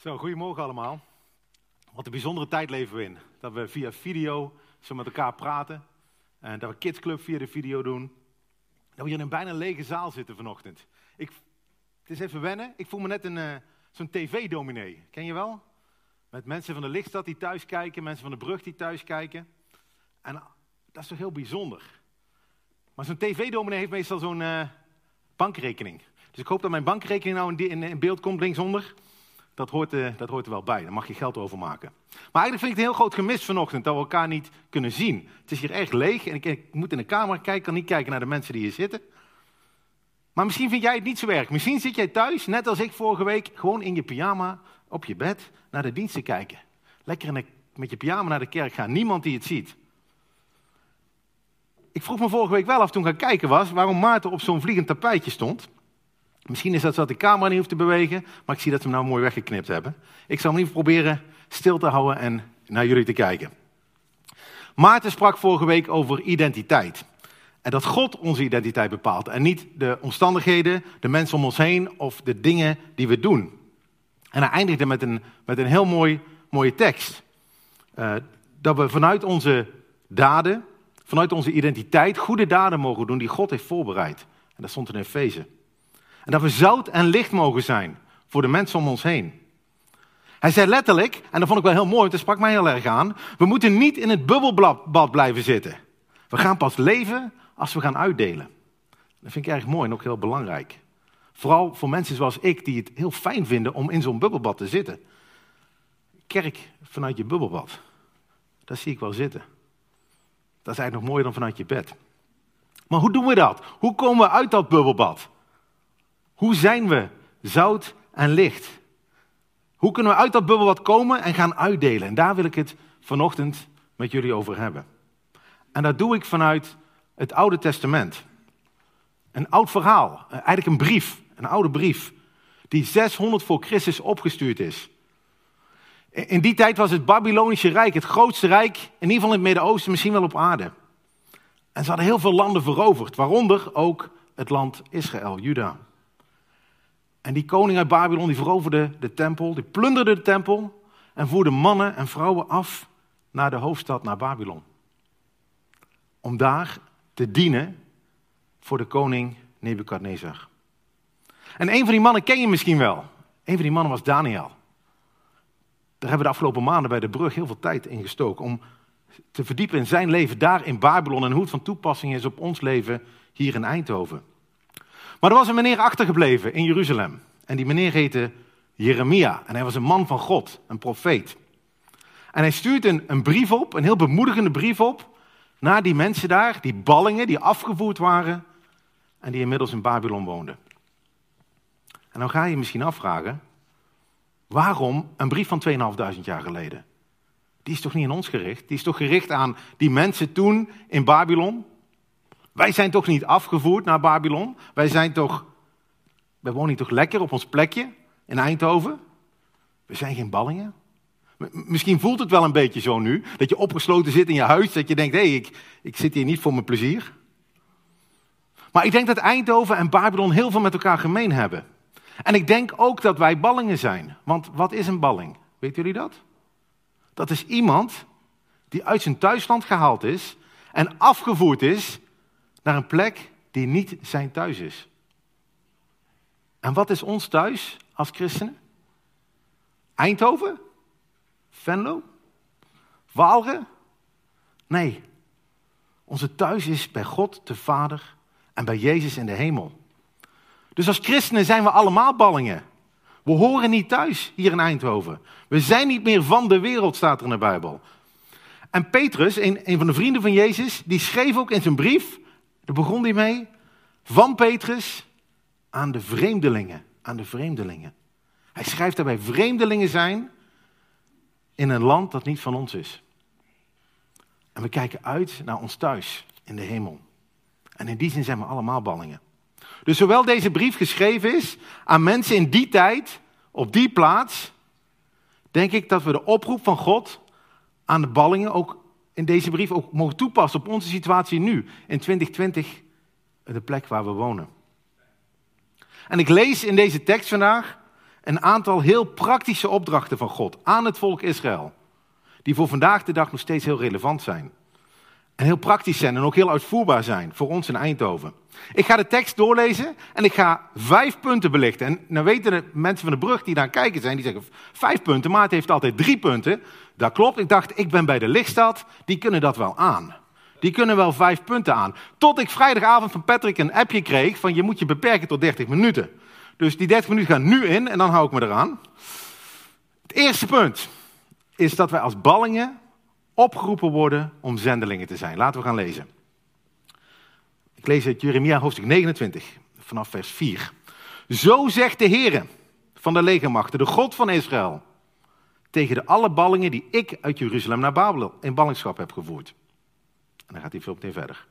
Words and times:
Zo, 0.00 0.18
goedemorgen 0.18 0.62
allemaal. 0.62 1.00
Wat 1.92 2.04
een 2.04 2.10
bijzondere 2.12 2.48
tijd 2.48 2.70
leven 2.70 2.96
we 2.96 3.02
in. 3.02 3.18
Dat 3.40 3.52
we 3.52 3.68
via 3.68 3.92
video 3.92 4.56
zo 4.78 4.94
met 4.94 5.06
elkaar 5.06 5.34
praten. 5.34 5.86
En 6.38 6.58
dat 6.58 6.70
we 6.70 6.76
Kidsclub 6.76 7.20
via 7.20 7.38
de 7.38 7.46
video 7.46 7.82
doen. 7.82 8.12
Dat 8.88 8.96
we 8.96 9.04
hier 9.04 9.12
in 9.12 9.20
een 9.20 9.28
bijna 9.28 9.52
lege 9.52 9.82
zaal 9.82 10.10
zitten 10.10 10.36
vanochtend. 10.36 10.86
Ik, 11.16 11.30
het 12.00 12.10
is 12.10 12.20
even 12.20 12.40
wennen. 12.40 12.74
Ik 12.76 12.86
voel 12.86 13.00
me 13.00 13.08
net 13.08 13.24
een, 13.24 13.36
uh, 13.36 13.54
zo'n 13.90 14.10
tv-dominee. 14.10 15.04
Ken 15.10 15.24
je 15.24 15.32
wel? 15.32 15.62
Met 16.30 16.44
mensen 16.44 16.74
van 16.74 16.82
de 16.82 16.88
Lichtstad 16.88 17.24
die 17.24 17.36
thuis 17.36 17.66
kijken. 17.66 18.02
Mensen 18.02 18.22
van 18.22 18.38
de 18.38 18.44
Brug 18.44 18.62
die 18.62 18.74
thuis 18.74 19.04
kijken. 19.04 19.48
En 20.20 20.42
dat 20.92 21.02
is 21.02 21.08
toch 21.08 21.18
heel 21.18 21.32
bijzonder. 21.32 22.00
Maar 22.94 23.04
zo'n 23.04 23.16
tv-dominee 23.16 23.78
heeft 23.78 23.90
meestal 23.90 24.18
zo'n 24.18 24.40
uh, 24.40 24.68
bankrekening. 25.36 26.02
Dus 26.30 26.40
ik 26.40 26.46
hoop 26.46 26.62
dat 26.62 26.70
mijn 26.70 26.84
bankrekening 26.84 27.36
nou 27.36 27.54
in, 27.54 27.98
beeld 27.98 28.20
komt 28.20 28.40
linksonder 28.40 28.94
dat 29.54 29.70
hoort, 29.70 29.92
uh, 29.92 30.08
dat 30.16 30.28
hoort 30.28 30.44
er 30.44 30.50
wel 30.50 30.62
bij. 30.62 30.82
Daar 30.82 30.92
mag 30.92 31.06
je 31.06 31.14
geld 31.14 31.36
over 31.36 31.58
maken. 31.58 31.92
Maar 32.08 32.42
eigenlijk 32.42 32.58
vind 32.58 32.62
ik 32.62 32.68
het 32.68 32.78
een 32.78 32.84
heel 32.84 32.92
groot 32.92 33.14
gemis 33.14 33.44
vanochtend 33.44 33.84
dat 33.84 33.94
we 33.94 34.00
elkaar 34.00 34.28
niet 34.28 34.50
kunnen 34.70 34.92
zien. 34.92 35.28
Het 35.40 35.50
is 35.50 35.60
hier 35.60 35.70
echt 35.70 35.92
leeg 35.92 36.26
en 36.26 36.34
ik, 36.34 36.64
moet 36.72 36.92
in 36.92 36.98
de 36.98 37.06
camera 37.06 37.38
kijken, 37.38 37.62
kan 37.62 37.74
niet 37.74 37.84
kijken 37.84 38.10
naar 38.10 38.20
de 38.20 38.26
mensen 38.26 38.52
die 38.52 38.62
hier 38.62 38.72
zitten. 38.72 39.00
Maar 40.32 40.44
misschien 40.44 40.70
vind 40.70 40.82
jij 40.82 40.94
het 40.94 41.04
niet 41.04 41.18
zo 41.18 41.28
erg. 41.28 41.50
Misschien 41.50 41.80
zit 41.80 41.94
jij 41.94 42.08
thuis, 42.08 42.46
net 42.46 42.66
als 42.66 42.80
ik 42.80 42.92
vorige 42.92 43.24
week, 43.24 43.50
gewoon 43.54 43.82
in 43.82 43.94
je 43.94 44.02
pyjama 44.02 44.60
op 44.88 45.04
je 45.04 45.16
bed 45.16 45.50
naar 45.70 45.82
de 45.82 45.92
dienst 45.92 46.14
te 46.14 46.22
kijken. 46.22 46.58
Lekker 47.04 47.44
met 47.74 47.90
je 47.90 47.96
pyjama 47.96 48.28
naar 48.28 48.38
de 48.38 48.46
kerk 48.46 48.72
gaan, 48.72 48.92
niemand 48.92 49.22
die 49.22 49.34
het 49.34 49.44
ziet. 49.44 49.76
Ik 51.92 52.02
vroeg 52.02 52.18
me 52.18 52.28
vorige 52.28 52.52
week 52.52 52.66
wel 52.66 52.80
af 52.80 52.90
toen 52.90 53.02
ik 53.02 53.08
gaan 53.08 53.28
kijken 53.28 53.48
was, 53.48 53.70
waarom 53.70 53.98
Maarten 53.98 54.30
op 54.30 54.40
zo'n 54.40 54.60
vliegend 54.60 54.86
tapijtje 54.86 55.30
stond. 55.30 55.68
Misschien 56.50 56.74
is 56.74 56.82
dat 56.82 56.94
zo 56.94 57.00
dat 57.00 57.08
de 57.08 57.16
camera 57.16 57.48
niet 57.48 57.56
hoeft 57.56 57.68
te 57.68 57.76
bewegen, 57.76 58.26
maar 58.44 58.56
ik 58.56 58.62
zie 58.62 58.70
dat 58.70 58.82
ze 58.82 58.88
hem 58.88 58.96
nou 58.96 59.08
mooi 59.08 59.22
weggeknipt 59.22 59.68
hebben. 59.68 59.96
Ik 60.26 60.40
zal 60.40 60.50
hem 60.50 60.60
even 60.60 60.72
proberen 60.72 61.22
stil 61.48 61.78
te 61.78 61.86
houden 61.86 62.18
en 62.18 62.42
naar 62.66 62.86
jullie 62.86 63.04
te 63.04 63.12
kijken. 63.12 63.50
Maarten 64.74 65.10
sprak 65.10 65.36
vorige 65.36 65.64
week 65.64 65.88
over 65.88 66.20
identiteit. 66.20 67.04
En 67.62 67.70
dat 67.70 67.84
God 67.84 68.18
onze 68.18 68.42
identiteit 68.42 68.90
bepaalt 68.90 69.28
en 69.28 69.42
niet 69.42 69.66
de 69.74 69.98
omstandigheden, 70.00 70.84
de 71.00 71.08
mensen 71.08 71.36
om 71.36 71.44
ons 71.44 71.56
heen 71.56 71.98
of 71.98 72.20
de 72.20 72.40
dingen 72.40 72.78
die 72.94 73.08
we 73.08 73.20
doen. 73.20 73.58
En 74.30 74.42
hij 74.42 74.50
eindigde 74.50 74.86
met 74.86 75.02
een, 75.02 75.22
met 75.44 75.58
een 75.58 75.66
heel 75.66 75.84
mooi, 75.84 76.20
mooie 76.48 76.74
tekst. 76.74 77.22
Uh, 77.98 78.14
dat 78.60 78.76
we 78.76 78.88
vanuit 78.88 79.24
onze 79.24 79.66
daden, 80.06 80.64
vanuit 81.04 81.32
onze 81.32 81.52
identiteit, 81.52 82.18
goede 82.18 82.46
daden 82.46 82.80
mogen 82.80 83.06
doen 83.06 83.18
die 83.18 83.28
God 83.28 83.50
heeft 83.50 83.64
voorbereid. 83.64 84.26
En 84.48 84.62
dat 84.62 84.70
stond 84.70 84.88
in 84.88 85.00
Efeze. 85.00 85.46
En 86.24 86.32
dat 86.32 86.40
we 86.40 86.48
zout 86.48 86.88
en 86.88 87.04
licht 87.04 87.30
mogen 87.30 87.62
zijn 87.62 87.98
voor 88.26 88.42
de 88.42 88.48
mensen 88.48 88.78
om 88.78 88.88
ons 88.88 89.02
heen. 89.02 89.40
Hij 90.38 90.50
zei 90.50 90.66
letterlijk, 90.66 91.22
en 91.30 91.38
dat 91.38 91.48
vond 91.48 91.58
ik 91.60 91.64
wel 91.64 91.74
heel 91.74 91.86
mooi, 91.86 91.98
want 91.98 92.10
dat 92.10 92.20
sprak 92.20 92.38
mij 92.38 92.50
heel 92.50 92.68
erg 92.68 92.86
aan. 92.86 93.16
We 93.38 93.44
moeten 93.44 93.78
niet 93.78 93.96
in 93.96 94.08
het 94.08 94.26
bubbelbad 94.26 95.10
blijven 95.10 95.42
zitten. 95.42 95.78
We 96.28 96.36
gaan 96.36 96.56
pas 96.56 96.76
leven 96.76 97.32
als 97.54 97.74
we 97.74 97.80
gaan 97.80 97.96
uitdelen. 97.96 98.50
Dat 99.20 99.32
vind 99.32 99.46
ik 99.46 99.52
erg 99.52 99.66
mooi 99.66 99.88
en 99.88 99.92
ook 99.92 100.02
heel 100.02 100.18
belangrijk. 100.18 100.78
Vooral 101.32 101.74
voor 101.74 101.88
mensen 101.88 102.16
zoals 102.16 102.38
ik, 102.38 102.64
die 102.64 102.76
het 102.76 102.90
heel 102.94 103.10
fijn 103.10 103.46
vinden 103.46 103.74
om 103.74 103.90
in 103.90 104.02
zo'n 104.02 104.18
bubbelbad 104.18 104.56
te 104.56 104.68
zitten. 104.68 105.00
Kerk 106.26 106.70
vanuit 106.82 107.16
je 107.16 107.24
bubbelbad. 107.24 107.80
Dat 108.64 108.78
zie 108.78 108.92
ik 108.92 109.00
wel 109.00 109.12
zitten. 109.12 109.42
Dat 110.62 110.72
is 110.74 110.78
eigenlijk 110.78 110.92
nog 110.92 111.02
mooier 111.02 111.24
dan 111.24 111.32
vanuit 111.32 111.56
je 111.56 111.64
bed. 111.64 111.94
Maar 112.88 113.00
hoe 113.00 113.12
doen 113.12 113.26
we 113.26 113.34
dat? 113.34 113.62
Hoe 113.78 113.94
komen 113.94 114.26
we 114.26 114.30
uit 114.32 114.50
dat 114.50 114.68
bubbelbad? 114.68 115.28
Hoe 116.40 116.54
zijn 116.54 116.88
we 116.88 117.08
zout 117.42 117.94
en 118.12 118.30
licht? 118.30 118.68
Hoe 119.76 119.92
kunnen 119.92 120.12
we 120.12 120.18
uit 120.18 120.32
dat 120.32 120.46
bubbelbad 120.46 120.82
komen 120.82 121.22
en 121.22 121.34
gaan 121.34 121.54
uitdelen? 121.54 122.08
En 122.08 122.14
daar 122.14 122.34
wil 122.34 122.44
ik 122.44 122.54
het 122.54 122.76
vanochtend 123.00 123.68
met 123.96 124.10
jullie 124.10 124.34
over 124.34 124.58
hebben. 124.58 124.86
En 125.72 125.82
dat 125.82 125.98
doe 125.98 126.14
ik 126.14 126.24
vanuit 126.24 126.76
het 127.14 127.32
Oude 127.32 127.58
Testament. 127.58 128.24
Een 129.32 129.50
oud 129.50 129.70
verhaal, 129.70 130.26
eigenlijk 130.30 130.66
een 130.66 130.76
brief, 130.76 131.20
een 131.34 131.46
oude 131.46 131.70
brief, 131.70 132.12
die 132.68 132.84
600 132.84 133.42
voor 133.42 133.62
Christus 133.64 134.00
opgestuurd 134.00 134.60
is. 134.60 134.90
In 136.10 136.40
die 136.40 136.54
tijd 136.54 136.76
was 136.76 136.90
het 136.90 137.04
Babylonische 137.04 137.68
Rijk 137.68 137.94
het 137.94 138.04
grootste 138.04 138.46
rijk, 138.46 138.76
in 138.76 139.10
ieder 139.10 139.14
geval 139.14 139.32
in 139.32 139.38
het 139.38 139.42
Midden-Oosten, 139.42 139.90
misschien 139.90 140.12
wel 140.12 140.22
op 140.22 140.36
aarde. 140.36 140.72
En 141.72 141.82
ze 141.82 141.88
hadden 141.88 142.06
heel 142.06 142.18
veel 142.18 142.34
landen 142.34 142.62
veroverd, 142.62 143.16
waaronder 143.16 143.74
ook 143.74 144.10
het 144.34 144.50
land 144.50 144.82
Israël, 144.90 145.38
Juda. 145.38 145.76
En 147.20 147.34
die 147.34 147.44
koning 147.44 147.78
uit 147.78 147.88
Babylon 147.88 148.26
die 148.26 148.36
veroverde 148.36 148.90
de 149.00 149.14
tempel, 149.14 149.54
die 149.54 149.64
plunderde 149.64 150.14
de 150.14 150.22
tempel 150.22 150.82
en 151.14 151.28
voerde 151.28 151.50
mannen 151.50 151.96
en 151.96 152.06
vrouwen 152.06 152.48
af 152.48 152.88
naar 153.30 153.50
de 153.50 153.56
hoofdstad, 153.56 154.02
naar 154.02 154.16
Babylon. 154.16 154.62
Om 156.20 156.36
daar 156.36 156.78
te 157.14 157.30
dienen 157.30 157.78
voor 158.60 158.78
de 158.78 158.84
koning 158.84 159.36
Nebukadnezar. 159.58 160.48
En 161.56 161.68
een 161.68 161.84
van 161.84 161.90
die 161.90 162.00
mannen 162.00 162.22
ken 162.22 162.40
je 162.40 162.48
misschien 162.48 162.78
wel. 162.78 163.04
Een 163.44 163.54
van 163.54 163.62
die 163.62 163.72
mannen 163.72 163.92
was 163.92 164.02
Daniel. 164.02 164.50
Daar 165.98 166.10
hebben 166.10 166.18
we 166.18 166.22
de 166.22 166.28
afgelopen 166.28 166.62
maanden 166.62 166.90
bij 166.90 167.00
de 167.00 167.08
brug 167.08 167.34
heel 167.34 167.46
veel 167.46 167.58
tijd 167.58 167.86
in 167.86 168.02
gestoken 168.02 168.44
om 168.44 168.60
te 169.30 169.44
verdiepen 169.44 169.78
in 169.78 169.86
zijn 169.86 170.10
leven 170.10 170.38
daar 170.38 170.66
in 170.66 170.78
Babylon 170.78 171.24
en 171.24 171.32
hoe 171.32 171.40
het 171.40 171.50
van 171.50 171.62
toepassing 171.62 172.14
is 172.14 172.24
op 172.24 172.38
ons 172.38 172.60
leven 172.60 173.02
hier 173.32 173.54
in 173.54 173.64
Eindhoven. 173.64 174.22
Maar 175.20 175.30
er 175.30 175.36
was 175.36 175.48
een 175.48 175.54
meneer 175.54 175.78
achtergebleven 175.78 176.52
in 176.54 176.64
Jeruzalem. 176.64 177.22
En 177.44 177.56
die 177.56 177.66
meneer 177.66 177.92
heette 177.92 178.30
Jeremia. 178.74 179.42
En 179.46 179.54
hij 179.54 179.64
was 179.64 179.74
een 179.74 179.82
man 179.82 180.06
van 180.06 180.18
God, 180.18 180.60
een 180.66 180.78
profeet. 180.78 181.36
En 182.32 182.42
hij 182.42 182.50
stuurt 182.50 182.84
een, 182.84 183.22
brief 183.22 183.52
op, 183.52 183.74
een 183.74 183.82
heel 183.82 183.96
bemoedigende 183.96 184.50
brief 184.50 184.80
op, 184.80 185.08
naar 185.58 185.82
die 185.82 185.94
mensen 185.94 186.28
daar, 186.28 186.60
die 186.60 186.74
ballingen, 186.74 187.26
die 187.26 187.38
afgevoerd 187.38 187.98
waren 187.98 188.44
en 189.18 189.32
die 189.32 189.40
inmiddels 189.40 189.72
in 189.72 189.80
Babylon 189.80 190.24
woonden. 190.24 190.58
En 192.12 192.20
dan 192.20 192.30
ga 192.30 192.44
je 192.44 192.50
je 192.50 192.56
misschien 192.56 192.82
afvragen, 192.82 193.40
waarom 194.46 195.10
een 195.16 195.28
brief 195.28 195.48
van 195.48 195.62
2.500 195.68 196.20
jaar 196.22 196.42
geleden? 196.42 196.84
Die 197.62 197.74
is 197.74 197.80
toch 197.80 197.94
niet 197.94 198.04
aan 198.04 198.16
ons 198.16 198.28
gericht? 198.28 198.68
Die 198.68 198.76
is 198.76 198.82
toch 198.82 198.96
gericht 198.96 199.30
aan 199.30 199.56
die 199.76 199.90
mensen 199.90 200.32
toen 200.32 200.70
in 200.88 201.04
Babylon? 201.04 201.64
Wij 202.52 202.72
zijn 202.72 202.90
toch 202.90 203.06
niet 203.06 203.24
afgevoerd 203.24 203.84
naar 203.84 204.00
Babylon? 204.00 204.56
Wij 204.74 204.88
zijn 204.88 205.12
toch, 205.12 205.44
wij 206.40 206.52
wonen 206.52 206.76
toch 206.76 206.90
lekker 206.90 207.20
op 207.20 207.32
ons 207.32 207.46
plekje 207.46 207.92
in 208.26 208.38
Eindhoven? 208.38 209.00
We 209.86 209.94
zijn 209.94 210.14
geen 210.14 210.30
ballingen. 210.30 210.74
Misschien 211.50 212.00
voelt 212.00 212.18
het 212.18 212.30
wel 212.30 212.44
een 212.44 212.52
beetje 212.52 212.80
zo 212.80 212.98
nu, 212.98 213.22
dat 213.36 213.48
je 213.48 213.56
opgesloten 213.56 214.12
zit 214.12 214.28
in 214.28 214.34
je 214.34 214.42
huis, 214.42 214.72
dat 214.72 214.88
je 214.88 214.94
denkt, 214.94 215.14
hé, 215.14 215.20
hey, 215.20 215.34
ik, 215.34 215.56
ik 215.82 215.96
zit 215.96 216.14
hier 216.14 216.24
niet 216.24 216.40
voor 216.40 216.52
mijn 216.52 216.64
plezier. 216.64 217.12
Maar 218.72 218.84
ik 218.84 218.92
denk 218.92 219.06
dat 219.06 219.16
Eindhoven 219.16 219.76
en 219.76 219.90
Babylon 219.90 220.32
heel 220.32 220.50
veel 220.50 220.60
met 220.60 220.72
elkaar 220.72 220.98
gemeen 220.98 221.32
hebben. 221.32 221.66
En 222.22 222.34
ik 222.34 222.46
denk 222.46 222.72
ook 222.76 223.02
dat 223.02 223.18
wij 223.18 223.40
ballingen 223.40 223.78
zijn. 223.78 224.16
Want 224.24 224.50
wat 224.52 224.72
is 224.72 224.86
een 224.86 225.00
balling? 225.00 225.36
Weet 225.58 225.76
jullie 225.76 225.92
dat? 225.92 226.12
Dat 227.14 227.30
is 227.30 227.46
iemand 227.46 228.04
die 228.68 228.84
uit 228.84 229.02
zijn 229.02 229.18
thuisland 229.18 229.64
gehaald 229.64 230.04
is 230.04 230.36
en 230.72 230.98
afgevoerd 230.98 231.62
is 231.62 232.00
naar 232.62 232.76
een 232.76 232.86
plek 232.86 233.30
die 233.50 233.66
niet 233.66 233.96
zijn 234.02 234.30
thuis 234.30 234.58
is. 234.58 234.88
En 236.60 236.72
wat 236.72 236.90
is 236.90 237.02
ons 237.02 237.28
thuis 237.28 237.76
als 237.92 238.10
christenen? 238.12 238.58
Eindhoven? 239.94 240.58
Venlo? 241.50 242.02
Waalre? 243.12 243.64
Nee. 244.66 245.02
Onze 246.04 246.34
thuis 246.34 246.66
is 246.66 246.90
bij 246.90 247.04
God 247.04 247.40
de 247.44 247.54
Vader 247.54 248.14
en 248.54 248.64
bij 248.64 248.76
Jezus 248.76 249.16
in 249.16 249.26
de 249.26 249.32
hemel. 249.32 249.78
Dus 250.72 250.88
als 250.88 250.98
christenen 250.98 251.44
zijn 251.44 251.62
we 251.62 251.70
allemaal 251.70 252.16
ballingen. 252.16 252.64
We 253.22 253.32
horen 253.32 253.70
niet 253.70 253.88
thuis 253.88 254.32
hier 254.34 254.52
in 254.52 254.60
Eindhoven. 254.60 255.20
We 255.48 255.60
zijn 255.60 255.88
niet 255.88 256.02
meer 256.02 256.22
van 256.22 256.48
de 256.48 256.58
wereld, 256.58 256.96
staat 256.96 257.18
er 257.18 257.24
in 257.24 257.30
de 257.30 257.38
Bijbel. 257.38 257.80
En 258.70 258.90
Petrus, 258.90 259.36
een, 259.36 259.60
een 259.64 259.78
van 259.78 259.86
de 259.86 259.94
vrienden 259.94 260.22
van 260.22 260.32
Jezus, 260.32 260.82
die 260.84 260.98
schreef 260.98 261.36
ook 261.36 261.50
in 261.50 261.62
zijn 261.62 261.74
brief 261.74 262.18
daar 262.74 262.84
begon 262.84 263.02
hij 263.02 263.12
mee. 263.12 263.48
Van 264.02 264.34
Petrus 264.34 265.06
aan 265.70 265.92
de 265.92 266.00
vreemdelingen. 266.00 266.84
Aan 267.02 267.16
de 267.16 267.24
vreemdelingen. 267.24 267.94
Hij 268.52 268.64
schrijft 268.64 268.96
daarbij 268.96 269.18
vreemdelingen 269.18 269.88
zijn 269.88 270.30
in 271.54 271.68
een 271.68 271.82
land 271.82 272.10
dat 272.10 272.24
niet 272.24 272.40
van 272.40 272.54
ons 272.54 272.74
is. 272.74 273.02
En 274.52 274.62
we 274.62 274.68
kijken 274.68 275.04
uit 275.04 275.42
naar 275.44 275.60
ons 275.60 275.74
thuis 275.74 276.26
in 276.44 276.56
de 276.56 276.62
hemel. 276.62 277.00
En 277.76 277.88
in 277.88 277.96
die 277.96 278.10
zin 278.10 278.24
zijn 278.24 278.38
we 278.38 278.44
allemaal 278.44 278.82
ballingen. 278.82 279.20
Dus 279.82 279.96
zowel 279.96 280.24
deze 280.24 280.50
brief 280.50 280.76
geschreven 280.76 281.36
is 281.36 281.56
aan 281.84 282.02
mensen 282.02 282.36
in 282.36 282.50
die 282.50 282.68
tijd, 282.68 283.20
op 283.50 283.72
die 283.72 283.88
plaats, 283.88 284.52
denk 285.50 285.72
ik 285.72 285.88
dat 285.88 286.02
we 286.02 286.12
de 286.12 286.24
oproep 286.24 286.64
van 286.64 286.76
God 286.76 287.20
aan 287.84 288.00
de 288.00 288.08
ballingen 288.08 288.52
ook 288.52 288.79
in 289.20 289.26
deze 289.26 289.50
brief 289.50 289.72
ook 289.72 289.92
mogen 289.92 290.16
toepassen 290.16 290.60
op 290.60 290.68
onze 290.68 290.88
situatie 290.88 291.40
nu, 291.40 291.66
in 291.86 291.98
2020, 291.98 292.82
de 293.44 293.60
plek 293.60 293.86
waar 293.86 294.04
we 294.04 294.10
wonen. 294.10 294.48
En 296.08 296.18
ik 296.18 296.28
lees 296.28 296.64
in 296.64 296.76
deze 296.76 297.02
tekst 297.02 297.28
vandaag 297.28 297.78
een 298.22 298.42
aantal 298.42 298.80
heel 298.80 299.04
praktische 299.04 299.68
opdrachten 299.68 300.18
van 300.18 300.28
God 300.28 300.58
aan 300.62 300.84
het 300.84 300.98
volk 300.98 301.22
Israël. 301.22 301.72
Die 302.42 302.54
voor 302.54 302.68
vandaag 302.68 303.02
de 303.04 303.12
dag 303.12 303.30
nog 303.30 303.40
steeds 303.40 303.64
heel 303.64 303.78
relevant 303.78 304.22
zijn. 304.22 304.50
En 305.40 305.46
heel 305.46 305.56
praktisch 305.56 305.98
zijn 305.98 306.16
en 306.16 306.22
ook 306.22 306.34
heel 306.34 306.50
uitvoerbaar 306.50 307.04
zijn 307.04 307.30
voor 307.34 307.48
ons 307.48 307.68
in 307.68 307.76
Eindhoven. 307.76 308.32
Ik 308.72 308.86
ga 308.86 308.96
de 308.96 309.06
tekst 309.06 309.36
doorlezen 309.36 309.96
en 310.14 310.24
ik 310.24 310.32
ga 310.32 310.60
vijf 310.74 311.20
punten 311.20 311.50
belichten. 311.50 311.86
En 311.86 311.98
dan 312.08 312.24
weten 312.24 312.50
de 312.50 312.64
mensen 312.72 313.08
van 313.08 313.18
de 313.18 313.26
brug 313.26 313.42
die 313.42 313.54
daar 313.54 313.70
kijken 313.70 314.00
zijn, 314.00 314.16
die 314.16 314.24
zeggen 314.24 314.44
vijf 314.72 315.02
punten, 315.02 315.30
maar 315.30 315.42
het 315.42 315.50
heeft 315.50 315.70
altijd 315.70 315.96
drie 315.96 316.18
punten. 316.18 316.62
Dat 316.96 317.12
klopt, 317.12 317.38
ik 317.38 317.48
dacht, 317.48 317.78
ik 317.78 317.88
ben 317.88 318.04
bij 318.04 318.18
de 318.18 318.28
lichtstad, 318.28 318.84
die 319.04 319.18
kunnen 319.18 319.40
dat 319.40 319.56
wel 319.56 319.76
aan. 319.76 320.14
Die 320.58 320.70
kunnen 320.70 320.96
wel 320.96 321.12
vijf 321.12 321.44
punten 321.44 321.74
aan. 321.74 321.94
Tot 322.18 322.40
ik 322.40 322.50
vrijdagavond 322.50 323.12
van 323.12 323.24
Patrick 323.24 323.58
een 323.58 323.72
appje 323.72 324.02
kreeg 324.02 324.38
van 324.38 324.54
je 324.54 324.62
moet 324.62 324.78
je 324.78 324.86
beperken 324.86 325.28
tot 325.28 325.40
30 325.40 325.66
minuten. 325.66 326.10
Dus 326.56 326.76
die 326.76 326.86
30 326.86 327.08
minuten 327.08 327.34
gaan 327.34 327.48
nu 327.48 327.66
in 327.66 327.88
en 327.88 327.98
dan 327.98 328.10
hou 328.10 328.26
ik 328.26 328.32
me 328.32 328.42
eraan. 328.42 328.80
Het 330.02 330.12
eerste 330.12 330.46
punt 330.46 330.88
is 331.56 331.74
dat 331.74 331.90
wij 331.90 332.00
als 332.00 332.20
ballingen 332.20 332.78
opgeroepen 333.40 333.90
worden 333.90 334.32
om 334.40 334.56
zendelingen 334.58 335.06
te 335.06 335.16
zijn. 335.16 335.36
Laten 335.36 335.60
we 335.60 335.66
gaan 335.66 335.74
lezen. 335.74 336.08
Ik 337.74 337.86
lees 337.86 338.06
uit 338.06 338.20
Jeremia 338.20 338.58
hoofdstuk 338.58 338.84
29, 338.84 339.44
vanaf 339.78 340.08
vers 340.08 340.28
4. 340.28 340.72
Zo 341.28 341.68
zegt 341.68 341.98
de 341.98 342.04
Heer 342.04 342.46
van 342.94 343.12
de 343.12 343.22
legermachten, 343.22 343.78
de 343.78 343.86
God 343.86 344.14
van 344.14 344.30
Israël, 344.30 344.82
tegen 345.70 345.94
de 345.94 346.06
alle 346.06 346.30
ballingen 346.30 346.70
die 346.70 346.88
ik 346.90 347.18
uit 347.20 347.38
Jeruzalem 347.38 347.80
naar 347.80 347.92
Babel 347.92 348.34
in 348.40 348.54
ballingschap 348.54 348.96
heb 348.96 349.12
gevoerd. 349.12 349.54
En 350.46 350.54
dan 350.54 350.60
gaat 350.60 350.72
hij 350.72 350.80
veel 350.80 350.94
meteen 350.94 351.12
verder. 351.12 351.46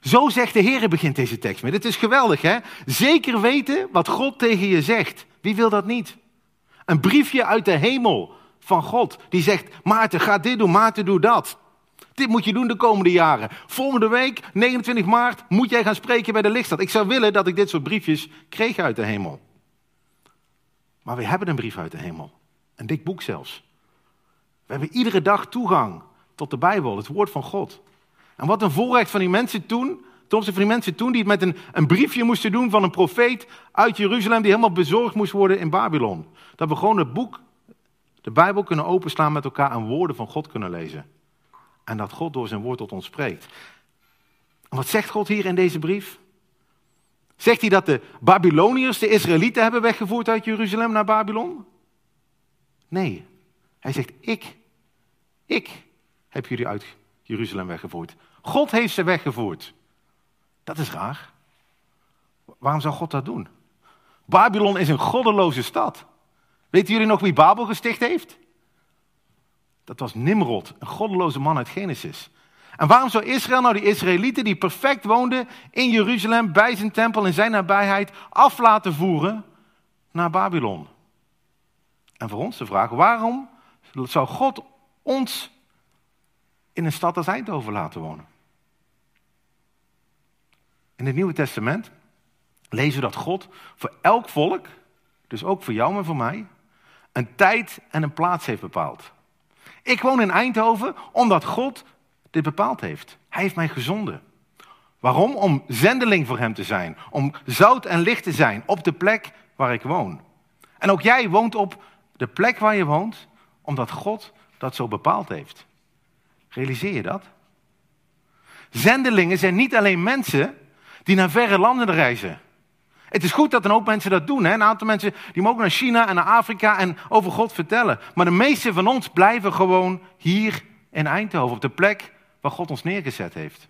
Zo 0.00 0.28
zegt 0.28 0.52
de 0.52 0.60
Heer, 0.60 0.88
begint 0.88 1.16
deze 1.16 1.38
tekst 1.38 1.62
met. 1.62 1.72
Het 1.72 1.84
is 1.84 1.96
geweldig, 1.96 2.42
hè? 2.42 2.58
Zeker 2.86 3.40
weten 3.40 3.88
wat 3.92 4.08
God 4.08 4.38
tegen 4.38 4.66
je 4.66 4.82
zegt. 4.82 5.26
Wie 5.40 5.54
wil 5.54 5.68
dat 5.68 5.86
niet? 5.86 6.16
Een 6.84 7.00
briefje 7.00 7.44
uit 7.44 7.64
de 7.64 7.76
hemel 7.76 8.34
van 8.64 8.82
God. 8.82 9.18
Die 9.28 9.42
zegt, 9.42 9.68
Maarten, 9.82 10.20
ga 10.20 10.38
dit 10.38 10.58
doen, 10.58 10.70
Maarten, 10.70 11.04
doe 11.04 11.20
dat. 11.20 11.58
Dit 12.14 12.28
moet 12.28 12.44
je 12.44 12.52
doen 12.52 12.66
de 12.66 12.76
komende 12.76 13.10
jaren. 13.10 13.48
Volgende 13.66 14.08
week, 14.08 14.40
29 14.52 15.04
maart, 15.04 15.44
moet 15.48 15.70
jij 15.70 15.82
gaan 15.84 15.94
spreken 15.94 16.32
bij 16.32 16.42
de 16.42 16.50
lichtstad. 16.50 16.80
Ik 16.80 16.90
zou 16.90 17.06
willen 17.06 17.32
dat 17.32 17.46
ik 17.46 17.56
dit 17.56 17.68
soort 17.68 17.82
briefjes 17.82 18.28
kreeg 18.48 18.78
uit 18.78 18.96
de 18.96 19.04
hemel. 19.04 19.40
Maar 21.02 21.16
we 21.16 21.24
hebben 21.24 21.48
een 21.48 21.56
brief 21.56 21.78
uit 21.78 21.90
de 21.90 21.98
hemel. 21.98 22.32
Een 22.74 22.86
dik 22.86 23.04
boek 23.04 23.22
zelfs. 23.22 23.64
We 24.66 24.72
hebben 24.72 24.92
iedere 24.92 25.22
dag 25.22 25.46
toegang 25.46 26.02
tot 26.34 26.50
de 26.50 26.58
Bijbel, 26.58 26.96
het 26.96 27.06
woord 27.06 27.30
van 27.30 27.42
God. 27.42 27.80
En 28.36 28.46
wat 28.46 28.62
een 28.62 28.70
voorrecht 28.70 29.10
van 29.10 29.20
die 29.20 29.28
mensen 29.28 29.66
toen, 29.66 30.04
ten 30.28 30.38
opzichte 30.38 30.52
van 30.52 30.62
die 30.62 30.72
mensen 30.72 30.94
toen, 30.94 31.12
die 31.12 31.20
het 31.20 31.40
met 31.40 31.42
een, 31.42 31.56
een 31.72 31.86
briefje 31.86 32.24
moesten 32.24 32.52
doen 32.52 32.70
van 32.70 32.82
een 32.82 32.90
profeet 32.90 33.46
uit 33.72 33.96
Jeruzalem, 33.96 34.42
die 34.42 34.50
helemaal 34.50 34.72
bezorgd 34.72 35.14
moest 35.14 35.32
worden 35.32 35.58
in 35.58 35.70
Babylon. 35.70 36.26
Dat 36.56 36.68
we 36.68 36.76
gewoon 36.76 36.98
het 36.98 37.12
boek, 37.12 37.40
de 38.24 38.30
Bijbel 38.30 38.62
kunnen 38.62 38.84
openslaan 38.84 39.32
met 39.32 39.44
elkaar 39.44 39.70
en 39.70 39.86
woorden 39.86 40.16
van 40.16 40.26
God 40.26 40.46
kunnen 40.46 40.70
lezen. 40.70 41.10
En 41.84 41.96
dat 41.96 42.12
God 42.12 42.32
door 42.32 42.48
zijn 42.48 42.60
woord 42.60 42.78
tot 42.78 42.92
ons 42.92 43.04
spreekt. 43.04 43.46
En 44.68 44.76
wat 44.76 44.86
zegt 44.86 45.10
God 45.10 45.28
hier 45.28 45.44
in 45.44 45.54
deze 45.54 45.78
brief? 45.78 46.18
Zegt 47.36 47.60
hij 47.60 47.70
dat 47.70 47.86
de 47.86 48.00
Babyloniërs 48.20 48.98
de 48.98 49.08
Israëlieten 49.08 49.62
hebben 49.62 49.82
weggevoerd 49.82 50.28
uit 50.28 50.44
Jeruzalem 50.44 50.92
naar 50.92 51.04
Babylon? 51.04 51.64
Nee. 52.88 53.26
Hij 53.78 53.92
zegt, 53.92 54.12
ik, 54.20 54.56
ik 55.46 55.84
heb 56.28 56.46
jullie 56.46 56.68
uit 56.68 56.96
Jeruzalem 57.22 57.66
weggevoerd. 57.66 58.16
God 58.42 58.70
heeft 58.70 58.94
ze 58.94 59.02
weggevoerd. 59.02 59.74
Dat 60.62 60.78
is 60.78 60.90
raar. 60.90 61.32
Waarom 62.58 62.80
zou 62.80 62.94
God 62.94 63.10
dat 63.10 63.24
doen? 63.24 63.48
Babylon 64.24 64.78
is 64.78 64.88
een 64.88 64.98
goddeloze 64.98 65.62
stad. 65.62 66.06
Weten 66.74 66.92
jullie 66.92 67.08
nog 67.08 67.20
wie 67.20 67.32
Babel 67.32 67.66
gesticht 67.66 68.00
heeft? 68.00 68.38
Dat 69.84 70.00
was 70.00 70.14
Nimrod, 70.14 70.74
een 70.78 70.86
goddeloze 70.86 71.40
man 71.40 71.56
uit 71.56 71.68
Genesis. 71.68 72.30
En 72.76 72.86
waarom 72.86 73.10
zou 73.10 73.24
Israël 73.24 73.60
nou 73.60 73.74
die 73.74 73.82
Israëlieten 73.82 74.44
die 74.44 74.56
perfect 74.56 75.04
woonden 75.04 75.48
in 75.70 75.90
Jeruzalem, 75.90 76.52
bij 76.52 76.76
zijn 76.76 76.90
tempel, 76.90 77.26
in 77.26 77.32
zijn 77.32 77.50
nabijheid, 77.50 78.12
af 78.30 78.58
laten 78.58 78.94
voeren 78.94 79.44
naar 80.10 80.30
Babylon? 80.30 80.86
En 82.16 82.28
voor 82.28 82.38
ons 82.38 82.56
de 82.56 82.66
vraag, 82.66 82.90
waarom 82.90 83.48
zou 83.92 84.26
God 84.26 84.62
ons 85.02 85.50
in 86.72 86.84
een 86.84 86.92
stad 86.92 87.16
als 87.16 87.26
Eindhoven 87.26 87.72
laten 87.72 88.00
wonen? 88.00 88.26
In 90.96 91.06
het 91.06 91.14
Nieuwe 91.14 91.32
Testament 91.32 91.90
lezen 92.68 93.00
we 93.00 93.06
dat 93.06 93.16
God 93.16 93.48
voor 93.74 93.92
elk 94.00 94.28
volk, 94.28 94.66
dus 95.26 95.44
ook 95.44 95.62
voor 95.62 95.74
jou 95.74 95.96
en 95.96 96.04
voor 96.04 96.16
mij, 96.16 96.46
een 97.14 97.34
tijd 97.34 97.80
en 97.90 98.02
een 98.02 98.12
plaats 98.12 98.46
heeft 98.46 98.60
bepaald. 98.60 99.12
Ik 99.82 100.00
woon 100.00 100.20
in 100.20 100.30
Eindhoven 100.30 100.94
omdat 101.12 101.44
God 101.44 101.84
dit 102.30 102.42
bepaald 102.42 102.80
heeft. 102.80 103.18
Hij 103.28 103.42
heeft 103.42 103.54
mij 103.56 103.68
gezonden. 103.68 104.22
Waarom? 105.00 105.34
Om 105.34 105.64
zendeling 105.68 106.26
voor 106.26 106.38
hem 106.38 106.54
te 106.54 106.64
zijn. 106.64 106.96
Om 107.10 107.32
zout 107.44 107.86
en 107.86 108.00
licht 108.00 108.22
te 108.22 108.32
zijn 108.32 108.62
op 108.66 108.84
de 108.84 108.92
plek 108.92 109.32
waar 109.56 109.72
ik 109.72 109.82
woon. 109.82 110.20
En 110.78 110.90
ook 110.90 111.00
jij 111.02 111.28
woont 111.28 111.54
op 111.54 111.82
de 112.16 112.26
plek 112.26 112.58
waar 112.58 112.76
je 112.76 112.84
woont, 112.84 113.28
omdat 113.62 113.90
God 113.90 114.32
dat 114.58 114.74
zo 114.74 114.88
bepaald 114.88 115.28
heeft. 115.28 115.66
Realiseer 116.48 116.92
je 116.92 117.02
dat? 117.02 117.24
Zendelingen 118.70 119.38
zijn 119.38 119.54
niet 119.54 119.76
alleen 119.76 120.02
mensen 120.02 120.58
die 121.02 121.16
naar 121.16 121.30
verre 121.30 121.58
landen 121.58 121.90
reizen. 121.90 122.40
Het 123.14 123.24
is 123.24 123.32
goed 123.32 123.50
dat 123.50 123.64
een 123.64 123.70
hoop 123.70 123.86
mensen 123.86 124.10
dat 124.10 124.26
doen. 124.26 124.44
Hè? 124.44 124.52
Een 124.52 124.62
aantal 124.62 124.86
mensen 124.86 125.14
die 125.32 125.42
mogen 125.42 125.60
naar 125.60 125.70
China 125.70 126.08
en 126.08 126.14
naar 126.14 126.24
Afrika 126.24 126.78
en 126.78 126.96
over 127.08 127.30
God 127.30 127.52
vertellen. 127.52 127.98
Maar 128.14 128.24
de 128.24 128.30
meeste 128.30 128.72
van 128.72 128.86
ons 128.86 129.08
blijven 129.08 129.52
gewoon 129.52 130.00
hier 130.16 130.64
in 130.90 131.06
Eindhoven, 131.06 131.54
op 131.54 131.62
de 131.62 131.68
plek 131.68 132.12
waar 132.40 132.50
God 132.50 132.70
ons 132.70 132.82
neergezet 132.82 133.34
heeft. 133.34 133.68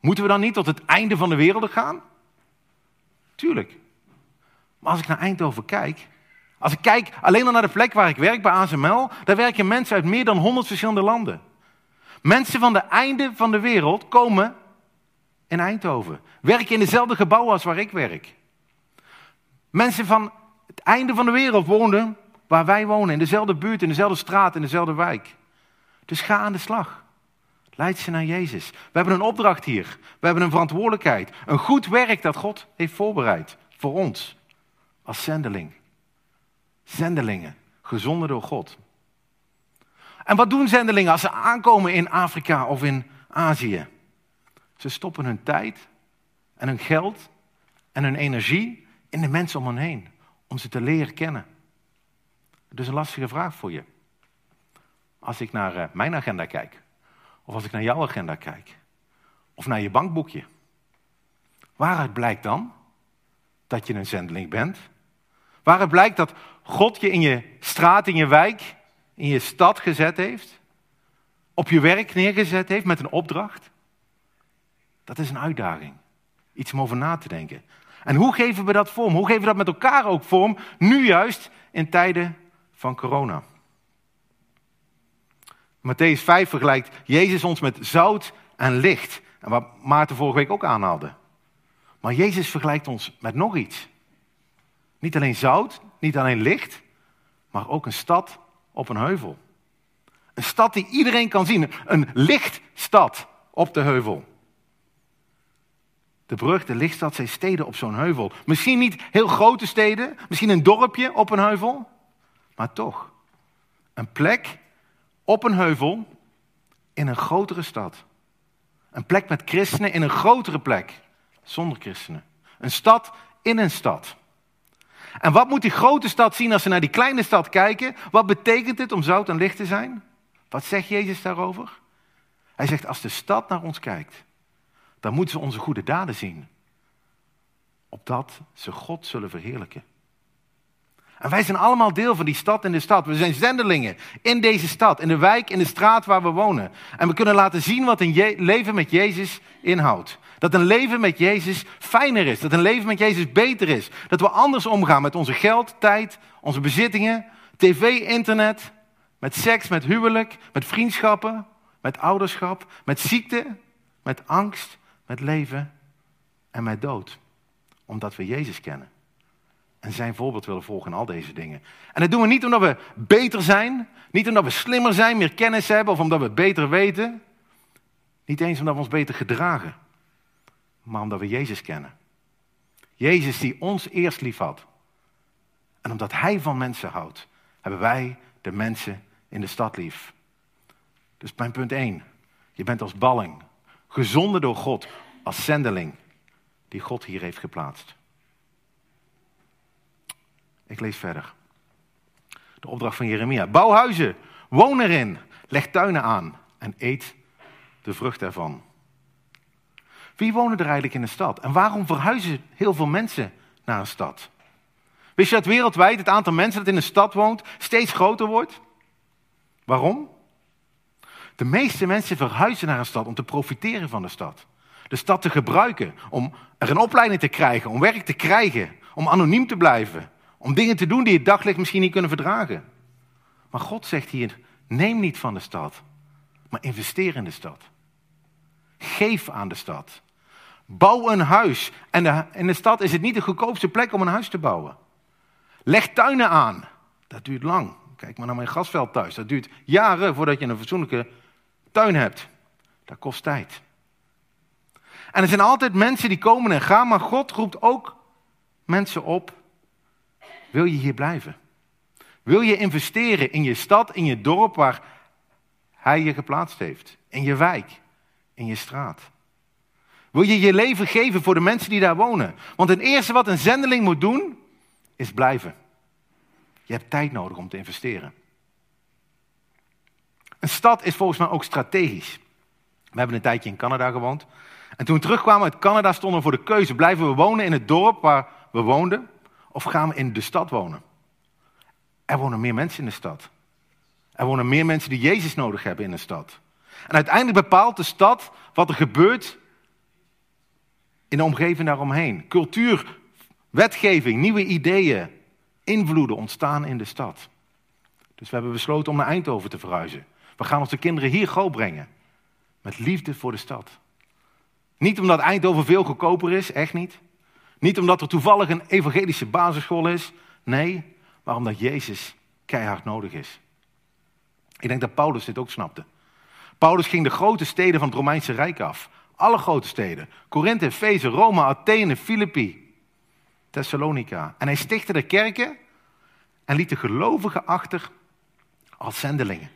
Moeten 0.00 0.24
we 0.24 0.30
dan 0.30 0.40
niet 0.40 0.54
tot 0.54 0.66
het 0.66 0.84
einde 0.84 1.16
van 1.16 1.28
de 1.28 1.34
wereld 1.34 1.70
gaan? 1.70 2.00
Tuurlijk. 3.34 3.76
Maar 4.78 4.92
als 4.92 5.00
ik 5.00 5.06
naar 5.06 5.18
Eindhoven 5.18 5.64
kijk, 5.64 6.08
als 6.58 6.72
ik 6.72 6.78
kijk 6.80 7.08
alleen 7.20 7.46
al 7.46 7.52
naar 7.52 7.62
de 7.62 7.68
plek 7.68 7.92
waar 7.92 8.08
ik 8.08 8.16
werk, 8.16 8.42
bij 8.42 8.52
ASML, 8.52 9.10
daar 9.24 9.36
werken 9.36 9.66
mensen 9.66 9.96
uit 9.96 10.04
meer 10.04 10.24
dan 10.24 10.38
100 10.38 10.66
verschillende 10.66 11.02
landen. 11.02 11.40
Mensen 12.22 12.60
van 12.60 12.72
de 12.72 12.78
einde 12.78 13.32
van 13.34 13.50
de 13.50 13.60
wereld 13.60 14.08
komen 14.08 14.54
in 15.52 15.60
Eindhoven. 15.60 16.20
Werken 16.40 16.74
in 16.74 16.78
dezelfde 16.78 17.16
gebouwen 17.16 17.52
als 17.52 17.64
waar 17.64 17.78
ik 17.78 17.90
werk. 17.90 18.34
Mensen 19.70 20.06
van 20.06 20.32
het 20.66 20.80
einde 20.80 21.14
van 21.14 21.24
de 21.24 21.30
wereld 21.30 21.66
wonen 21.66 22.16
waar 22.46 22.64
wij 22.64 22.86
wonen, 22.86 23.12
in 23.12 23.18
dezelfde 23.18 23.54
buurt, 23.54 23.82
in 23.82 23.88
dezelfde 23.88 24.16
straat, 24.16 24.54
in 24.54 24.60
dezelfde 24.60 24.94
wijk. 24.94 25.36
Dus 26.04 26.20
ga 26.20 26.38
aan 26.38 26.52
de 26.52 26.58
slag. 26.58 27.04
Leid 27.74 27.98
ze 27.98 28.10
naar 28.10 28.24
Jezus. 28.24 28.70
We 28.70 28.76
hebben 28.92 29.14
een 29.14 29.20
opdracht 29.20 29.64
hier. 29.64 29.98
We 30.20 30.26
hebben 30.26 30.44
een 30.44 30.50
verantwoordelijkheid. 30.50 31.30
Een 31.46 31.58
goed 31.58 31.86
werk 31.86 32.22
dat 32.22 32.36
God 32.36 32.66
heeft 32.76 32.94
voorbereid 32.94 33.56
voor 33.76 33.92
ons 33.92 34.36
als 35.02 35.22
zendeling. 35.22 35.72
Zendelingen, 36.84 37.56
gezonden 37.82 38.28
door 38.28 38.42
God. 38.42 38.78
En 40.24 40.36
wat 40.36 40.50
doen 40.50 40.68
zendelingen 40.68 41.12
als 41.12 41.20
ze 41.20 41.30
aankomen 41.30 41.94
in 41.94 42.10
Afrika 42.10 42.66
of 42.66 42.82
in 42.82 43.06
Azië? 43.28 43.86
Ze 44.82 44.88
stoppen 44.88 45.24
hun 45.24 45.42
tijd 45.42 45.88
en 46.54 46.68
hun 46.68 46.78
geld 46.78 47.30
en 47.92 48.04
hun 48.04 48.14
energie 48.14 48.86
in 49.08 49.20
de 49.20 49.28
mensen 49.28 49.60
om 49.60 49.66
hen 49.66 49.76
heen. 49.76 50.08
Om 50.46 50.58
ze 50.58 50.68
te 50.68 50.80
leren 50.80 51.14
kennen. 51.14 51.46
Dus 52.68 52.86
een 52.86 52.94
lastige 52.94 53.28
vraag 53.28 53.54
voor 53.54 53.72
je. 53.72 53.84
Als 55.18 55.40
ik 55.40 55.52
naar 55.52 55.76
eh, 55.76 55.88
mijn 55.92 56.14
agenda 56.14 56.46
kijk. 56.46 56.82
Of 57.44 57.54
als 57.54 57.64
ik 57.64 57.70
naar 57.70 57.82
jouw 57.82 58.02
agenda 58.02 58.34
kijk. 58.34 58.76
Of 59.54 59.66
naar 59.66 59.80
je 59.80 59.90
bankboekje. 59.90 60.44
Waaruit 61.76 62.12
blijkt 62.12 62.42
dan 62.42 62.72
dat 63.66 63.86
je 63.86 63.94
een 63.94 64.06
zendeling 64.06 64.50
bent? 64.50 64.78
Waaruit 65.62 65.90
blijkt 65.90 66.16
dat 66.16 66.34
God 66.62 67.00
je 67.00 67.10
in 67.10 67.20
je 67.20 67.56
straat, 67.60 68.06
in 68.06 68.16
je 68.16 68.26
wijk, 68.26 68.76
in 69.14 69.28
je 69.28 69.38
stad 69.38 69.80
gezet 69.80 70.16
heeft? 70.16 70.60
Op 71.54 71.68
je 71.68 71.80
werk 71.80 72.14
neergezet 72.14 72.68
heeft 72.68 72.84
met 72.84 72.98
een 72.98 73.10
opdracht? 73.10 73.71
Dat 75.04 75.18
is 75.18 75.30
een 75.30 75.38
uitdaging. 75.38 75.92
Iets 76.52 76.72
om 76.72 76.80
over 76.80 76.96
na 76.96 77.16
te 77.16 77.28
denken. 77.28 77.62
En 78.04 78.16
hoe 78.16 78.34
geven 78.34 78.64
we 78.64 78.72
dat 78.72 78.90
vorm? 78.90 79.14
Hoe 79.14 79.26
geven 79.26 79.40
we 79.40 79.46
dat 79.46 79.56
met 79.56 79.66
elkaar 79.66 80.04
ook 80.04 80.22
vorm? 80.22 80.58
Nu 80.78 81.06
juist 81.06 81.50
in 81.70 81.90
tijden 81.90 82.36
van 82.72 82.96
corona. 82.96 83.42
Matthäus 85.78 86.22
5 86.22 86.48
vergelijkt 86.48 86.96
Jezus 87.04 87.44
ons 87.44 87.60
met 87.60 87.76
zout 87.80 88.32
en 88.56 88.76
licht. 88.76 89.22
En 89.40 89.50
wat 89.50 89.82
Maarten 89.82 90.16
vorige 90.16 90.38
week 90.38 90.50
ook 90.50 90.64
aanhaalde. 90.64 91.12
Maar 92.00 92.12
Jezus 92.12 92.48
vergelijkt 92.48 92.88
ons 92.88 93.16
met 93.20 93.34
nog 93.34 93.56
iets. 93.56 93.88
Niet 94.98 95.16
alleen 95.16 95.34
zout, 95.34 95.80
niet 95.98 96.18
alleen 96.18 96.40
licht, 96.40 96.82
maar 97.50 97.68
ook 97.68 97.86
een 97.86 97.92
stad 97.92 98.38
op 98.72 98.88
een 98.88 98.96
heuvel. 98.96 99.38
Een 100.34 100.42
stad 100.42 100.72
die 100.72 100.86
iedereen 100.86 101.28
kan 101.28 101.46
zien. 101.46 101.70
Een 101.84 102.08
lichtstad 102.12 103.28
op 103.50 103.74
de 103.74 103.80
heuvel. 103.80 104.24
De 106.32 106.38
brug, 106.38 106.64
de 106.64 106.74
lichtstad, 106.74 107.14
zijn 107.14 107.28
steden 107.28 107.66
op 107.66 107.76
zo'n 107.76 107.94
heuvel. 107.94 108.32
Misschien 108.44 108.78
niet 108.78 109.02
heel 109.10 109.26
grote 109.26 109.66
steden, 109.66 110.16
misschien 110.28 110.48
een 110.48 110.62
dorpje 110.62 111.14
op 111.14 111.30
een 111.30 111.38
heuvel, 111.38 111.88
maar 112.56 112.72
toch. 112.72 113.10
Een 113.94 114.12
plek 114.12 114.58
op 115.24 115.44
een 115.44 115.54
heuvel 115.54 116.06
in 116.94 117.06
een 117.06 117.16
grotere 117.16 117.62
stad. 117.62 118.04
Een 118.90 119.04
plek 119.04 119.28
met 119.28 119.42
christenen 119.44 119.92
in 119.92 120.02
een 120.02 120.10
grotere 120.10 120.60
plek, 120.60 121.00
zonder 121.42 121.78
christenen. 121.80 122.24
Een 122.58 122.70
stad 122.70 123.12
in 123.42 123.58
een 123.58 123.70
stad. 123.70 124.16
En 125.20 125.32
wat 125.32 125.48
moet 125.48 125.62
die 125.62 125.70
grote 125.70 126.08
stad 126.08 126.34
zien 126.34 126.52
als 126.52 126.62
ze 126.62 126.68
naar 126.68 126.80
die 126.80 126.90
kleine 126.90 127.22
stad 127.22 127.48
kijken? 127.48 127.96
Wat 128.10 128.26
betekent 128.26 128.78
het 128.78 128.92
om 128.92 129.02
zout 129.02 129.28
en 129.28 129.36
licht 129.36 129.56
te 129.56 129.66
zijn? 129.66 130.04
Wat 130.48 130.64
zegt 130.64 130.88
Jezus 130.88 131.22
daarover? 131.22 131.80
Hij 132.54 132.66
zegt, 132.66 132.86
als 132.86 133.00
de 133.00 133.08
stad 133.08 133.48
naar 133.48 133.62
ons 133.62 133.78
kijkt, 133.78 134.24
dan 135.02 135.14
moeten 135.14 135.38
ze 135.38 135.44
onze 135.44 135.58
goede 135.58 135.82
daden 135.82 136.14
zien. 136.14 136.48
Opdat 137.88 138.40
ze 138.54 138.72
God 138.72 139.06
zullen 139.06 139.30
verheerlijken. 139.30 139.82
En 141.18 141.30
wij 141.30 141.42
zijn 141.42 141.58
allemaal 141.58 141.92
deel 141.92 142.16
van 142.16 142.24
die 142.24 142.34
stad 142.34 142.64
en 142.64 142.72
de 142.72 142.80
stad. 142.80 143.06
We 143.06 143.16
zijn 143.16 143.34
zendelingen 143.34 143.96
in 144.22 144.40
deze 144.40 144.68
stad, 144.68 145.00
in 145.00 145.08
de 145.08 145.16
wijk, 145.16 145.50
in 145.50 145.58
de 145.58 145.64
straat 145.64 146.04
waar 146.04 146.22
we 146.22 146.28
wonen. 146.28 146.70
En 146.96 147.08
we 147.08 147.14
kunnen 147.14 147.34
laten 147.34 147.62
zien 147.62 147.84
wat 147.84 148.00
een 148.00 148.34
leven 148.38 148.74
met 148.74 148.90
Jezus 148.90 149.40
inhoudt. 149.60 150.18
Dat 150.38 150.54
een 150.54 150.64
leven 150.64 151.00
met 151.00 151.18
Jezus 151.18 151.64
fijner 151.78 152.26
is. 152.26 152.40
Dat 152.40 152.52
een 152.52 152.60
leven 152.60 152.86
met 152.86 152.98
Jezus 152.98 153.32
beter 153.32 153.68
is. 153.68 153.90
Dat 154.08 154.20
we 154.20 154.28
anders 154.28 154.66
omgaan 154.66 155.02
met 155.02 155.14
onze 155.14 155.32
geld, 155.32 155.74
tijd, 155.78 156.18
onze 156.40 156.60
bezittingen, 156.60 157.24
tv, 157.56 158.00
internet, 158.00 158.72
met 159.18 159.34
seks, 159.34 159.68
met 159.68 159.84
huwelijk, 159.84 160.36
met 160.52 160.64
vriendschappen, 160.64 161.46
met 161.80 161.98
ouderschap, 161.98 162.66
met 162.84 163.00
ziekte, 163.00 163.46
met 164.02 164.22
angst, 164.26 164.78
met 165.12 165.20
leven 165.20 165.72
en 166.50 166.62
met 166.62 166.82
dood. 166.82 167.18
Omdat 167.84 168.16
we 168.16 168.26
Jezus 168.26 168.60
kennen. 168.60 168.90
En 169.80 169.92
zijn 169.92 170.14
voorbeeld 170.14 170.46
willen 170.46 170.62
volgen 170.62 170.90
in 170.90 170.96
al 170.96 171.04
deze 171.06 171.32
dingen. 171.32 171.62
En 171.92 172.00
dat 172.00 172.10
doen 172.10 172.20
we 172.20 172.26
niet 172.26 172.44
omdat 172.44 172.60
we 172.60 172.76
beter 172.94 173.42
zijn, 173.42 173.88
niet 174.10 174.28
omdat 174.28 174.44
we 174.44 174.50
slimmer 174.50 174.94
zijn, 174.94 175.16
meer 175.16 175.32
kennis 175.32 175.68
hebben 175.68 175.94
of 175.94 176.00
omdat 176.00 176.20
we 176.20 176.30
beter 176.30 176.68
weten. 176.68 177.22
Niet 178.24 178.40
eens 178.40 178.58
omdat 178.58 178.74
we 178.74 178.80
ons 178.80 178.88
beter 178.88 179.14
gedragen, 179.14 179.74
maar 180.82 181.02
omdat 181.02 181.20
we 181.20 181.28
Jezus 181.28 181.62
kennen. 181.62 181.96
Jezus 182.94 183.38
die 183.38 183.60
ons 183.60 183.88
eerst 183.88 184.20
lief 184.20 184.38
had. 184.38 184.66
En 185.80 185.90
omdat 185.90 186.12
Hij 186.12 186.40
van 186.40 186.58
mensen 186.58 186.90
houdt, 186.90 187.28
hebben 187.60 187.80
wij 187.80 188.18
de 188.40 188.52
mensen 188.52 189.04
in 189.28 189.40
de 189.40 189.46
stad 189.46 189.76
lief. 189.76 190.12
Dus 191.18 191.34
mijn 191.34 191.52
punt 191.52 191.72
1. 191.72 192.02
Je 192.52 192.64
bent 192.64 192.82
als 192.82 192.94
balling, 192.94 193.42
gezonden 193.92 194.40
door 194.40 194.56
God, 194.56 194.86
als 195.22 195.44
zendeling, 195.44 195.94
die 196.68 196.80
God 196.80 197.04
hier 197.04 197.20
heeft 197.20 197.38
geplaatst. 197.38 197.94
Ik 200.66 200.80
lees 200.80 200.96
verder. 200.96 201.34
De 202.60 202.68
opdracht 202.68 202.96
van 202.96 203.06
Jeremia. 203.06 203.46
Bouw 203.46 203.70
huizen, 203.70 204.16
woon 204.48 204.80
erin, 204.80 205.18
leg 205.48 205.70
tuinen 205.70 206.02
aan 206.02 206.38
en 206.58 206.74
eet 206.78 207.14
de 207.82 207.94
vrucht 207.94 208.22
ervan. 208.22 208.62
Wie 210.16 210.32
wonen 210.32 210.58
er 210.58 210.64
eigenlijk 210.64 210.94
in 210.94 211.02
een 211.02 211.08
stad? 211.08 211.38
En 211.38 211.52
waarom 211.52 211.86
verhuizen 211.86 212.44
heel 212.54 212.74
veel 212.74 212.86
mensen 212.86 213.32
naar 213.64 213.80
een 213.80 213.86
stad? 213.86 214.30
Wist 215.14 215.30
je 215.30 215.36
dat 215.36 215.44
wereldwijd 215.44 215.98
het 215.98 216.08
aantal 216.08 216.32
mensen 216.32 216.60
dat 216.60 216.68
in 216.68 216.76
een 216.76 216.82
stad 216.82 217.14
woont 217.14 217.42
steeds 217.58 217.92
groter 217.92 218.26
wordt? 218.26 218.60
Waarom? 219.64 220.10
De 221.36 221.44
meeste 221.44 221.86
mensen 221.86 222.16
verhuizen 222.16 222.66
naar 222.66 222.78
een 222.78 222.86
stad 222.86 223.06
om 223.06 223.14
te 223.14 223.22
profiteren 223.22 223.88
van 223.88 224.02
de 224.02 224.08
stad. 224.08 224.46
De 224.88 224.96
stad 224.96 225.22
te 225.22 225.30
gebruiken, 225.30 225.94
om 226.10 226.32
er 226.58 226.70
een 226.70 226.78
opleiding 226.78 227.20
te 227.20 227.28
krijgen, 227.28 227.70
om 227.70 227.80
werk 227.80 228.04
te 228.04 228.12
krijgen, 228.12 228.70
om 228.94 229.08
anoniem 229.08 229.46
te 229.46 229.56
blijven, 229.56 230.10
om 230.38 230.54
dingen 230.54 230.76
te 230.76 230.86
doen 230.86 231.04
die 231.04 231.14
het 231.14 231.24
daglicht 231.24 231.58
misschien 231.58 231.80
niet 231.80 231.92
kunnen 231.92 232.10
verdragen. 232.10 232.64
Maar 233.50 233.60
God 233.60 233.86
zegt 233.86 234.08
hier, 234.08 234.38
neem 234.66 235.00
niet 235.00 235.18
van 235.18 235.34
de 235.34 235.40
stad, 235.40 235.82
maar 236.50 236.62
investeer 236.62 237.16
in 237.16 237.24
de 237.24 237.30
stad. 237.30 237.62
Geef 238.78 239.30
aan 239.30 239.48
de 239.48 239.54
stad. 239.54 240.02
Bouw 240.66 241.10
een 241.10 241.20
huis. 241.20 241.72
En 241.90 242.28
in 242.32 242.46
de 242.46 242.52
stad 242.52 242.80
is 242.80 242.92
het 242.92 243.00
niet 243.00 243.14
de 243.14 243.20
goedkoopste 243.20 243.68
plek 243.68 243.92
om 243.92 244.00
een 244.00 244.08
huis 244.08 244.28
te 244.28 244.38
bouwen. 244.38 244.76
Leg 245.62 245.88
tuinen 245.88 246.28
aan. 246.28 246.64
Dat 247.06 247.24
duurt 247.24 247.42
lang. 247.42 247.74
Kijk 247.96 248.18
maar 248.18 248.26
naar 248.26 248.36
mijn 248.36 248.48
gasveld 248.48 248.92
thuis. 248.92 249.14
Dat 249.14 249.28
duurt 249.28 249.48
jaren 249.64 250.14
voordat 250.14 250.40
je 250.40 250.46
een 250.46 250.56
fatsoenlijke 250.56 251.06
tuin 251.72 251.94
hebt. 251.94 252.26
Dat 252.84 252.98
kost 252.98 253.22
tijd. 253.22 253.60
En 255.12 255.22
er 255.22 255.28
zijn 255.28 255.40
altijd 255.40 255.74
mensen 255.74 256.08
die 256.08 256.18
komen 256.18 256.52
en 256.52 256.60
gaan, 256.60 256.88
maar 256.88 257.00
God 257.00 257.30
roept 257.30 257.62
ook 257.62 257.96
mensen 258.64 259.04
op. 259.04 259.32
Wil 260.50 260.64
je 260.64 260.78
hier 260.78 260.94
blijven? 260.94 261.36
Wil 262.22 262.40
je 262.40 262.56
investeren 262.56 263.32
in 263.32 263.42
je 263.42 263.54
stad, 263.54 263.94
in 263.94 264.04
je 264.04 264.20
dorp 264.20 264.54
waar 264.54 264.82
Hij 265.70 266.00
je 266.00 266.14
geplaatst 266.14 266.58
heeft? 266.58 266.96
In 267.08 267.22
je 267.22 267.36
wijk, 267.36 267.80
in 268.34 268.46
je 268.46 268.54
straat? 268.54 269.00
Wil 270.10 270.22
je 270.22 270.40
je 270.40 270.54
leven 270.54 270.86
geven 270.86 271.22
voor 271.22 271.34
de 271.34 271.40
mensen 271.40 271.70
die 271.70 271.80
daar 271.80 271.96
wonen? 271.96 272.34
Want 272.56 272.68
het 272.68 272.80
eerste 272.80 273.12
wat 273.12 273.28
een 273.28 273.38
zendeling 273.38 273.84
moet 273.84 274.00
doen, 274.00 274.38
is 274.96 275.12
blijven. 275.12 275.54
Je 276.64 276.72
hebt 276.72 276.90
tijd 276.90 277.12
nodig 277.12 277.36
om 277.36 277.48
te 277.48 277.56
investeren. 277.56 278.14
Een 280.42 280.48
stad 280.48 280.84
is 280.84 280.94
volgens 280.94 281.18
mij 281.18 281.28
ook 281.28 281.44
strategisch. 281.44 282.18
We 282.90 282.98
hebben 282.98 283.16
een 283.16 283.22
tijdje 283.22 283.50
in 283.50 283.56
Canada 283.56 283.90
gewoond. 283.90 284.26
En 284.76 284.84
toen 284.84 284.94
we 284.96 285.02
terugkwamen 285.02 285.42
uit 285.42 285.58
Canada 285.58 285.92
stonden 285.92 286.18
we 286.18 286.22
voor 286.22 286.36
de 286.36 286.42
keuze: 286.42 286.74
blijven 286.74 287.08
we 287.08 287.14
wonen 287.14 287.44
in 287.44 287.52
het 287.52 287.68
dorp 287.68 288.00
waar 288.00 288.26
we 288.52 288.60
woonden, 288.60 289.08
of 289.48 289.62
gaan 289.62 289.88
we 289.88 289.94
in 289.94 290.12
de 290.12 290.20
stad 290.20 290.50
wonen? 290.50 290.82
Er 292.04 292.18
wonen 292.18 292.40
meer 292.40 292.54
mensen 292.54 292.78
in 292.78 292.84
de 292.84 292.94
stad. 292.94 293.30
Er 294.12 294.26
wonen 294.26 294.48
meer 294.48 294.66
mensen 294.66 294.90
die 294.90 294.98
Jezus 294.98 295.34
nodig 295.34 295.62
hebben 295.62 295.84
in 295.84 295.90
de 295.90 295.96
stad. 295.96 296.38
En 296.86 296.94
uiteindelijk 296.94 297.36
bepaalt 297.36 297.76
de 297.76 297.82
stad 297.82 298.30
wat 298.54 298.68
er 298.68 298.74
gebeurt 298.74 299.38
in 301.08 301.16
de 301.16 301.24
omgeving 301.24 301.68
daaromheen. 301.68 302.28
Cultuur, 302.28 302.98
wetgeving, 303.50 304.20
nieuwe 304.20 304.44
ideeën, 304.44 305.10
invloeden 305.64 306.16
ontstaan 306.16 306.64
in 306.64 306.78
de 306.78 306.84
stad. 306.84 307.28
Dus 308.14 308.30
we 308.30 308.36
hebben 308.36 308.52
besloten 308.52 308.92
om 308.92 308.98
naar 308.98 309.06
Eindhoven 309.06 309.50
te 309.50 309.58
verhuizen. 309.58 310.06
We 310.42 310.48
gaan 310.48 310.60
onze 310.60 310.76
kinderen 310.76 311.10
hier 311.10 311.26
groot 311.26 311.50
brengen. 311.50 311.88
Met 312.62 312.78
liefde 312.78 313.14
voor 313.14 313.30
de 313.30 313.36
stad. 313.36 313.70
Niet 314.78 315.00
omdat 315.00 315.18
Eindhoven 315.18 315.64
veel 315.64 315.84
goedkoper 315.84 316.32
is, 316.32 316.52
echt 316.52 316.72
niet. 316.72 316.98
Niet 317.58 317.78
omdat 317.78 318.00
er 318.00 318.08
toevallig 318.08 318.48
een 318.48 318.62
evangelische 318.66 319.26
basisschool 319.26 319.88
is. 319.88 320.12
Nee, 320.42 320.96
maar 321.22 321.36
omdat 321.36 321.58
Jezus 321.58 322.14
keihard 322.44 322.84
nodig 322.84 323.12
is. 323.12 323.40
Ik 324.58 324.68
denk 324.68 324.80
dat 324.80 324.94
Paulus 324.94 325.24
dit 325.24 325.38
ook 325.38 325.50
snapte. 325.50 325.84
Paulus 326.58 326.86
ging 326.86 327.04
de 327.04 327.10
grote 327.10 327.44
steden 327.44 327.78
van 327.78 327.88
het 327.88 327.96
Romeinse 327.96 328.32
Rijk 328.32 328.60
af. 328.60 328.90
Alle 329.16 329.38
grote 329.38 329.68
steden. 329.68 330.08
Korinthe, 330.28 330.66
Efeze, 330.66 331.08
Rome, 331.08 331.42
Athene, 331.42 331.96
Filippi, 331.96 332.74
Thessalonica. 333.50 334.34
En 334.38 334.46
hij 334.46 334.56
stichtte 334.56 334.92
de 334.92 335.02
kerken 335.02 335.56
en 336.44 336.56
liet 336.56 336.68
de 336.68 336.76
gelovigen 336.76 337.46
achter 337.46 337.90
als 338.76 339.00
zendelingen. 339.00 339.50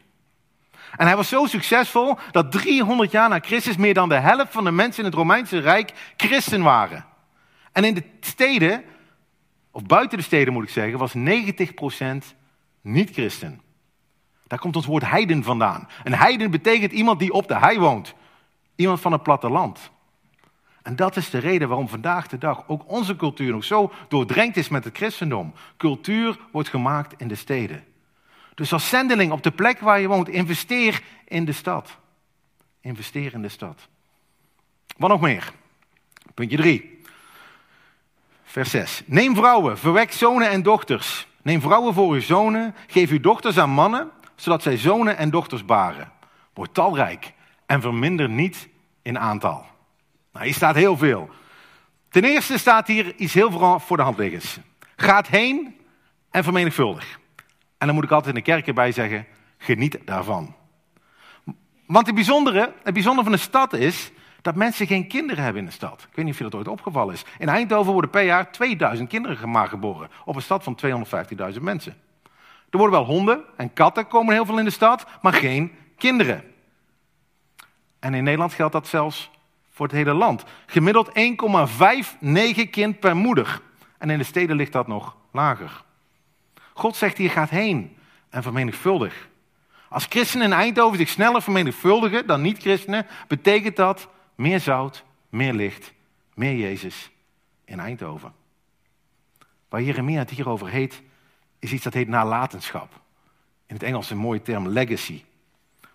En 0.96 1.06
hij 1.06 1.16
was 1.16 1.28
zo 1.28 1.46
succesvol 1.46 2.18
dat 2.30 2.52
300 2.52 3.10
jaar 3.10 3.28
na 3.28 3.38
Christus 3.40 3.76
meer 3.76 3.94
dan 3.94 4.08
de 4.08 4.14
helft 4.14 4.52
van 4.52 4.64
de 4.64 4.70
mensen 4.70 5.04
in 5.04 5.08
het 5.08 5.18
Romeinse 5.18 5.58
Rijk 5.58 5.92
christen 6.16 6.62
waren. 6.62 7.04
En 7.72 7.84
in 7.84 7.94
de 7.94 8.02
steden, 8.20 8.84
of 9.70 9.82
buiten 9.82 10.18
de 10.18 10.24
steden 10.24 10.52
moet 10.52 10.62
ik 10.62 10.70
zeggen, 10.70 10.98
was 10.98 11.14
90% 11.16 12.36
niet 12.80 13.10
christen. 13.10 13.60
Daar 14.46 14.58
komt 14.58 14.76
ons 14.76 14.86
woord 14.86 15.10
heiden 15.10 15.42
vandaan. 15.42 15.88
Een 16.04 16.14
heiden 16.14 16.50
betekent 16.50 16.92
iemand 16.92 17.18
die 17.18 17.32
op 17.32 17.48
de 17.48 17.58
hei 17.58 17.78
woont. 17.78 18.14
Iemand 18.76 19.00
van 19.00 19.12
het 19.12 19.22
platteland. 19.22 19.90
En 20.82 20.96
dat 20.96 21.16
is 21.16 21.30
de 21.30 21.38
reden 21.38 21.68
waarom 21.68 21.88
vandaag 21.88 22.28
de 22.28 22.38
dag 22.38 22.64
ook 22.68 22.82
onze 22.86 23.16
cultuur 23.16 23.52
nog 23.52 23.64
zo 23.64 23.92
doordrenkt 24.08 24.56
is 24.56 24.68
met 24.68 24.84
het 24.84 24.96
christendom. 24.96 25.52
Cultuur 25.76 26.38
wordt 26.52 26.68
gemaakt 26.68 27.14
in 27.16 27.28
de 27.28 27.34
steden. 27.34 27.84
Dus 28.56 28.72
als 28.72 28.88
zendeling 28.88 29.32
op 29.32 29.42
de 29.42 29.50
plek 29.50 29.80
waar 29.80 30.00
je 30.00 30.08
woont, 30.08 30.28
investeer 30.28 31.02
in 31.24 31.44
de 31.44 31.52
stad. 31.52 31.96
Investeer 32.80 33.34
in 33.34 33.42
de 33.42 33.48
stad. 33.48 33.88
Wat 34.96 35.10
nog 35.10 35.20
meer? 35.20 35.52
Puntje 36.34 36.56
3. 36.56 37.02
Vers 38.44 38.70
6. 38.70 39.02
Neem 39.06 39.34
vrouwen, 39.34 39.78
verwek 39.78 40.12
zonen 40.12 40.50
en 40.50 40.62
dochters. 40.62 41.26
Neem 41.42 41.60
vrouwen 41.60 41.94
voor 41.94 42.12
uw 42.12 42.20
zonen, 42.20 42.74
geef 42.86 43.10
uw 43.10 43.20
dochters 43.20 43.58
aan 43.58 43.70
mannen, 43.70 44.10
zodat 44.34 44.62
zij 44.62 44.76
zonen 44.76 45.16
en 45.16 45.30
dochters 45.30 45.64
baren. 45.64 46.12
Word 46.54 46.74
talrijk 46.74 47.32
en 47.66 47.80
verminder 47.80 48.28
niet 48.28 48.68
in 49.02 49.18
aantal. 49.18 49.66
Nou, 50.32 50.44
hier 50.44 50.54
staat 50.54 50.74
heel 50.74 50.96
veel. 50.96 51.30
Ten 52.08 52.24
eerste 52.24 52.58
staat 52.58 52.86
hier 52.86 53.14
iets 53.14 53.34
heel 53.34 53.80
voor 53.80 53.96
de 53.96 54.02
hand 54.02 54.18
liggends. 54.18 54.58
Gaat 54.96 55.26
heen 55.26 55.80
en 56.30 56.44
vermenigvuldig. 56.44 57.18
En 57.78 57.86
dan 57.86 57.94
moet 57.94 58.04
ik 58.04 58.10
altijd 58.10 58.34
in 58.36 58.42
de 58.42 58.50
kerk 58.50 58.66
erbij 58.66 58.92
zeggen, 58.92 59.26
geniet 59.58 59.98
daarvan. 60.04 60.54
Want 61.86 62.06
het 62.06 62.14
bijzondere, 62.14 62.72
het 62.82 62.94
bijzondere 62.94 63.28
van 63.28 63.36
de 63.36 63.42
stad 63.42 63.72
is 63.72 64.12
dat 64.42 64.54
mensen 64.54 64.86
geen 64.86 65.08
kinderen 65.08 65.44
hebben 65.44 65.62
in 65.62 65.68
de 65.68 65.74
stad. 65.74 66.06
Ik 66.10 66.16
weet 66.16 66.24
niet 66.24 66.34
of 66.34 66.38
je 66.38 66.44
dat 66.44 66.54
ooit 66.54 66.68
opgevallen 66.68 67.14
is. 67.14 67.24
In 67.38 67.48
Eindhoven 67.48 67.92
worden 67.92 68.10
per 68.10 68.22
jaar 68.22 68.52
2000 68.52 69.08
kinderen 69.08 69.68
geboren. 69.68 70.10
Op 70.24 70.36
een 70.36 70.42
stad 70.42 70.62
van 70.62 70.78
250.000 71.54 71.60
mensen. 71.60 71.94
Er 72.70 72.78
worden 72.78 72.98
wel 72.98 73.06
honden 73.06 73.44
en 73.56 73.72
katten 73.72 74.06
komen 74.06 74.34
heel 74.34 74.46
veel 74.46 74.58
in 74.58 74.64
de 74.64 74.70
stad, 74.70 75.06
maar 75.22 75.32
geen 75.32 75.72
kinderen. 75.96 76.44
En 77.98 78.14
in 78.14 78.24
Nederland 78.24 78.52
geldt 78.52 78.72
dat 78.72 78.86
zelfs 78.86 79.30
voor 79.70 79.86
het 79.86 79.94
hele 79.94 80.12
land. 80.12 80.44
Gemiddeld 80.66 81.08
1,59 81.08 82.70
kind 82.70 83.00
per 83.00 83.16
moeder. 83.16 83.60
En 83.98 84.10
in 84.10 84.18
de 84.18 84.24
steden 84.24 84.56
ligt 84.56 84.72
dat 84.72 84.86
nog 84.86 85.16
lager. 85.32 85.84
God 86.76 86.96
zegt 86.96 87.18
hier, 87.18 87.30
gaat 87.30 87.50
heen 87.50 87.96
en 88.28 88.42
vermenigvuldig. 88.42 89.28
Als 89.88 90.06
christenen 90.08 90.46
in 90.46 90.52
Eindhoven 90.52 90.98
zich 90.98 91.08
sneller 91.08 91.42
vermenigvuldigen 91.42 92.26
dan 92.26 92.40
niet-christenen, 92.40 93.06
betekent 93.28 93.76
dat 93.76 94.08
meer 94.34 94.60
zout, 94.60 95.04
meer 95.28 95.52
licht, 95.52 95.92
meer 96.34 96.54
Jezus 96.54 97.10
in 97.64 97.80
Eindhoven. 97.80 98.32
Waar 99.68 99.82
Jeremia 99.82 100.18
het 100.18 100.30
hierover 100.30 100.68
heet, 100.68 101.02
is 101.58 101.72
iets 101.72 101.84
dat 101.84 101.94
heet 101.94 102.08
nalatenschap. 102.08 103.00
In 103.66 103.74
het 103.74 103.84
Engels 103.84 104.10
een 104.10 104.18
mooie 104.18 104.42
term 104.42 104.68
legacy. 104.68 105.24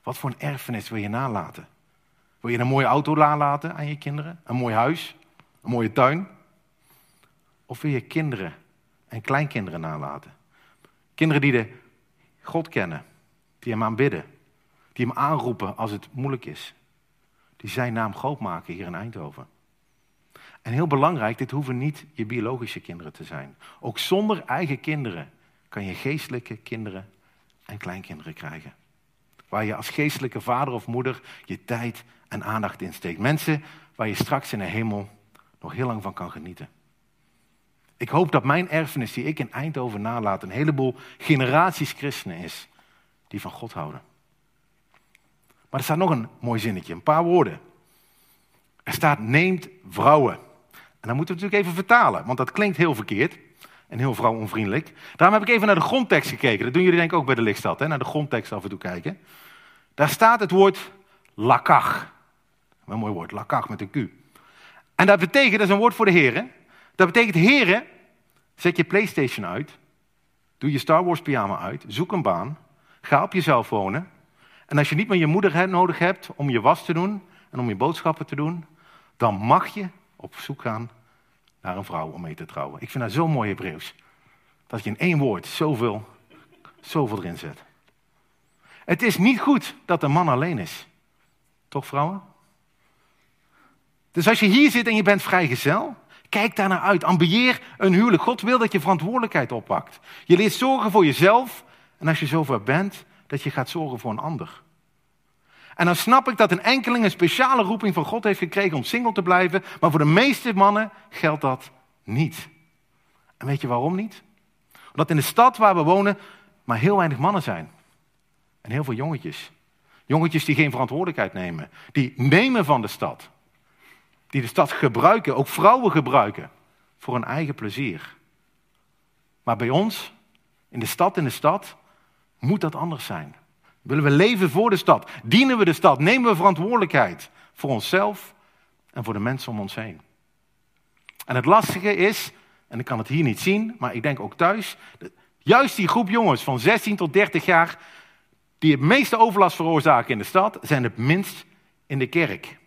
Wat 0.03 0.17
voor 0.17 0.29
een 0.29 0.39
erfenis 0.39 0.89
wil 0.89 0.99
je 0.99 1.09
nalaten? 1.09 1.67
Wil 2.39 2.51
je 2.51 2.59
een 2.59 2.67
mooie 2.67 2.85
auto 2.85 3.15
nalaten 3.15 3.75
aan 3.75 3.87
je 3.87 3.97
kinderen? 3.97 4.41
Een 4.43 4.55
mooi 4.55 4.75
huis? 4.75 5.15
Een 5.61 5.69
mooie 5.69 5.91
tuin? 5.91 6.27
Of 7.65 7.81
wil 7.81 7.91
je 7.91 8.01
kinderen 8.01 8.55
en 9.07 9.21
kleinkinderen 9.21 9.81
nalaten? 9.81 10.39
Kinderen 11.21 11.41
die 11.41 11.51
de 11.51 11.69
God 12.41 12.67
kennen, 12.67 13.05
die 13.59 13.71
hem 13.71 13.83
aanbidden, 13.83 14.25
die 14.93 15.05
hem 15.05 15.17
aanroepen 15.17 15.77
als 15.77 15.91
het 15.91 16.07
moeilijk 16.11 16.45
is, 16.45 16.73
die 17.55 17.69
zijn 17.69 17.93
naam 17.93 18.15
groot 18.15 18.39
maken 18.39 18.73
hier 18.73 18.85
in 18.85 18.95
Eindhoven. 18.95 19.47
En 20.61 20.73
heel 20.73 20.87
belangrijk, 20.87 21.37
dit 21.37 21.51
hoeven 21.51 21.77
niet 21.77 22.05
je 22.13 22.25
biologische 22.25 22.79
kinderen 22.79 23.13
te 23.13 23.23
zijn. 23.23 23.55
Ook 23.79 23.97
zonder 23.97 24.43
eigen 24.45 24.79
kinderen 24.79 25.29
kan 25.69 25.83
je 25.83 25.93
geestelijke 25.93 26.57
kinderen 26.57 27.09
en 27.65 27.77
kleinkinderen 27.77 28.33
krijgen. 28.33 28.73
Waar 29.49 29.65
je 29.65 29.75
als 29.75 29.89
geestelijke 29.89 30.41
vader 30.41 30.73
of 30.73 30.87
moeder 30.87 31.21
je 31.45 31.65
tijd 31.65 32.03
en 32.27 32.43
aandacht 32.43 32.81
in 32.81 32.93
steekt. 32.93 33.19
Mensen 33.19 33.63
waar 33.95 34.07
je 34.07 34.15
straks 34.15 34.53
in 34.53 34.59
de 34.59 34.65
hemel 34.65 35.09
nog 35.59 35.73
heel 35.73 35.87
lang 35.87 36.01
van 36.01 36.13
kan 36.13 36.31
genieten. 36.31 36.69
Ik 38.01 38.09
hoop 38.09 38.31
dat 38.31 38.43
mijn 38.43 38.69
erfenis 38.69 39.13
die 39.13 39.23
ik 39.23 39.39
in 39.39 39.51
Eindhoven 39.51 40.01
nalaat 40.01 40.43
een 40.43 40.49
heleboel 40.49 40.95
generaties 41.17 41.91
christenen 41.91 42.37
is 42.37 42.67
die 43.27 43.41
van 43.41 43.51
God 43.51 43.73
houden. 43.73 44.01
Maar 45.69 45.79
er 45.79 45.83
staat 45.83 45.97
nog 45.97 46.09
een 46.09 46.27
mooi 46.39 46.59
zinnetje, 46.59 46.93
een 46.93 47.03
paar 47.03 47.23
woorden. 47.23 47.59
Er 48.83 48.93
staat 48.93 49.19
neemt 49.19 49.67
vrouwen. 49.89 50.33
En 50.73 51.07
dan 51.07 51.15
moeten 51.15 51.35
we 51.35 51.41
natuurlijk 51.41 51.63
even 51.63 51.85
vertalen, 51.85 52.25
want 52.25 52.37
dat 52.37 52.51
klinkt 52.51 52.77
heel 52.77 52.95
verkeerd 52.95 53.37
en 53.87 53.99
heel 53.99 54.15
vrouwonvriendelijk. 54.15 54.93
Daarom 55.15 55.39
heb 55.39 55.47
ik 55.47 55.53
even 55.55 55.67
naar 55.67 55.75
de 55.75 55.81
grondtekst 55.81 56.29
gekeken. 56.29 56.63
Dat 56.65 56.73
doen 56.73 56.83
jullie 56.83 56.99
denk 56.99 57.11
ik 57.11 57.17
ook 57.17 57.25
bij 57.25 57.35
de 57.35 57.41
lichtstad, 57.41 57.79
hè? 57.79 57.87
naar 57.87 57.99
de 57.99 58.05
grondtekst 58.05 58.51
af 58.51 58.63
en 58.63 58.69
toe 58.69 58.77
kijken. 58.77 59.19
Daar 59.93 60.09
staat 60.09 60.39
het 60.39 60.51
woord 60.51 60.91
lakach. 61.33 62.13
Een 62.85 62.99
mooi 62.99 63.13
woord, 63.13 63.31
lakach 63.31 63.69
met 63.69 63.81
een 63.81 63.89
Q. 63.89 63.95
En 64.95 65.05
dat 65.05 65.19
betekent, 65.19 65.51
dat 65.51 65.67
is 65.67 65.73
een 65.73 65.79
woord 65.79 65.95
voor 65.95 66.05
de 66.05 66.11
heren. 66.11 66.51
Dat 66.95 67.07
betekent, 67.07 67.35
heren, 67.35 67.83
zet 68.55 68.77
je 68.77 68.83
Playstation 68.83 69.45
uit. 69.45 69.77
Doe 70.57 70.71
je 70.71 70.77
Star 70.77 71.03
Wars 71.03 71.21
pyjama 71.21 71.59
uit. 71.59 71.83
Zoek 71.87 72.11
een 72.11 72.21
baan. 72.21 72.57
Ga 73.01 73.23
op 73.23 73.33
jezelf 73.33 73.69
wonen. 73.69 74.09
En 74.65 74.77
als 74.77 74.89
je 74.89 74.95
niet 74.95 75.07
meer 75.07 75.19
je 75.19 75.25
moeder 75.25 75.69
nodig 75.69 75.99
hebt 75.99 76.29
om 76.35 76.49
je 76.49 76.61
was 76.61 76.85
te 76.85 76.93
doen 76.93 77.23
en 77.49 77.59
om 77.59 77.67
je 77.67 77.75
boodschappen 77.75 78.25
te 78.25 78.35
doen, 78.35 78.65
dan 79.17 79.35
mag 79.35 79.67
je 79.67 79.87
op 80.15 80.35
zoek 80.35 80.61
gaan 80.61 80.89
naar 81.61 81.77
een 81.77 81.83
vrouw 81.83 82.09
om 82.09 82.21
mee 82.21 82.35
te 82.35 82.45
trouwen. 82.45 82.81
Ik 82.81 82.89
vind 82.89 83.03
dat 83.03 83.13
zo 83.13 83.27
mooi 83.27 83.49
Hebreeuws. 83.49 83.95
Dat 84.67 84.83
je 84.83 84.89
in 84.89 84.97
één 84.97 85.17
woord 85.17 85.45
zoveel, 85.45 86.07
zoveel 86.79 87.17
erin 87.17 87.37
zet. 87.37 87.63
Het 88.85 89.01
is 89.01 89.17
niet 89.17 89.39
goed 89.39 89.75
dat 89.85 90.03
een 90.03 90.11
man 90.11 90.27
alleen 90.27 90.57
is. 90.57 90.87
Toch 91.67 91.85
vrouwen? 91.85 92.21
Dus 94.11 94.27
als 94.27 94.39
je 94.39 94.45
hier 94.45 94.71
zit 94.71 94.87
en 94.87 94.95
je 94.95 95.03
bent 95.03 95.21
vrijgezel, 95.21 95.95
kijk 96.31 96.55
daar 96.55 96.69
naar 96.69 96.79
uit. 96.79 97.03
Ambieer 97.03 97.61
een 97.77 97.93
huwelijk. 97.93 98.23
God 98.23 98.41
wil 98.41 98.57
dat 98.57 98.71
je 98.71 98.79
verantwoordelijkheid 98.79 99.51
oppakt. 99.51 99.99
Je 100.25 100.37
leert 100.37 100.53
zorgen 100.53 100.91
voor 100.91 101.05
jezelf 101.05 101.63
en 101.97 102.07
als 102.07 102.19
je 102.19 102.25
zover 102.25 102.63
bent, 102.63 103.05
dat 103.27 103.41
je 103.41 103.51
gaat 103.51 103.69
zorgen 103.69 103.99
voor 103.99 104.11
een 104.11 104.19
ander. 104.19 104.61
En 105.75 105.85
dan 105.85 105.95
snap 105.95 106.29
ik 106.29 106.37
dat 106.37 106.51
een 106.51 106.63
enkeling 106.63 107.03
een 107.03 107.11
speciale 107.11 107.63
roeping 107.63 107.93
van 107.93 108.05
God 108.05 108.23
heeft 108.23 108.39
gekregen 108.39 108.77
om 108.77 108.83
single 108.83 109.11
te 109.11 109.21
blijven, 109.21 109.63
maar 109.79 109.89
voor 109.89 109.99
de 109.99 110.05
meeste 110.05 110.53
mannen 110.53 110.91
geldt 111.09 111.41
dat 111.41 111.71
niet. 112.03 112.47
En 113.37 113.47
weet 113.47 113.61
je 113.61 113.67
waarom 113.67 113.95
niet? 113.95 114.23
Omdat 114.91 115.09
in 115.09 115.15
de 115.15 115.21
stad 115.21 115.57
waar 115.57 115.75
we 115.75 115.83
wonen 115.83 116.17
maar 116.63 116.77
heel 116.77 116.97
weinig 116.97 117.17
mannen 117.17 117.43
zijn. 117.43 117.71
En 118.61 118.71
heel 118.71 118.83
veel 118.83 118.93
jongetjes. 118.93 119.51
Jongetjes 120.05 120.45
die 120.45 120.55
geen 120.55 120.71
verantwoordelijkheid 120.71 121.33
nemen. 121.33 121.69
Die 121.91 122.13
nemen 122.15 122.65
van 122.65 122.81
de 122.81 122.87
stad. 122.87 123.29
Die 124.31 124.41
de 124.41 124.47
stad 124.47 124.71
gebruiken, 124.71 125.35
ook 125.35 125.47
vrouwen 125.47 125.91
gebruiken, 125.91 126.51
voor 126.97 127.13
hun 127.13 127.23
eigen 127.23 127.55
plezier. 127.55 128.15
Maar 129.43 129.55
bij 129.55 129.69
ons, 129.69 130.13
in 130.69 130.79
de 130.79 130.85
stad, 130.85 131.17
in 131.17 131.23
de 131.23 131.29
stad, 131.29 131.75
moet 132.39 132.61
dat 132.61 132.75
anders 132.75 133.05
zijn. 133.05 133.35
Willen 133.81 134.03
we 134.03 134.09
leven 134.09 134.49
voor 134.49 134.69
de 134.69 134.77
stad? 134.77 135.09
Dienen 135.23 135.57
we 135.57 135.65
de 135.65 135.73
stad? 135.73 135.99
Nemen 135.99 136.29
we 136.29 136.35
verantwoordelijkheid 136.35 137.29
voor 137.53 137.69
onszelf 137.69 138.33
en 138.93 139.03
voor 139.03 139.13
de 139.13 139.19
mensen 139.19 139.51
om 139.51 139.59
ons 139.59 139.75
heen? 139.75 140.01
En 141.25 141.35
het 141.35 141.45
lastige 141.45 141.95
is, 141.95 142.31
en 142.67 142.79
ik 142.79 142.85
kan 142.85 142.97
het 142.97 143.07
hier 143.07 143.23
niet 143.23 143.39
zien, 143.39 143.75
maar 143.79 143.95
ik 143.95 144.01
denk 144.01 144.19
ook 144.19 144.37
thuis, 144.37 144.77
juist 145.37 145.75
die 145.75 145.87
groep 145.87 146.09
jongens 146.09 146.43
van 146.43 146.59
16 146.59 146.95
tot 146.95 147.13
30 147.13 147.45
jaar, 147.45 147.79
die 148.57 148.71
het 148.71 148.81
meeste 148.81 149.17
overlast 149.17 149.55
veroorzaken 149.55 150.11
in 150.11 150.17
de 150.17 150.23
stad, 150.23 150.57
zijn 150.61 150.83
het 150.83 150.97
minst 150.97 151.45
in 151.85 151.99
de 151.99 152.07
kerk. 152.07 152.59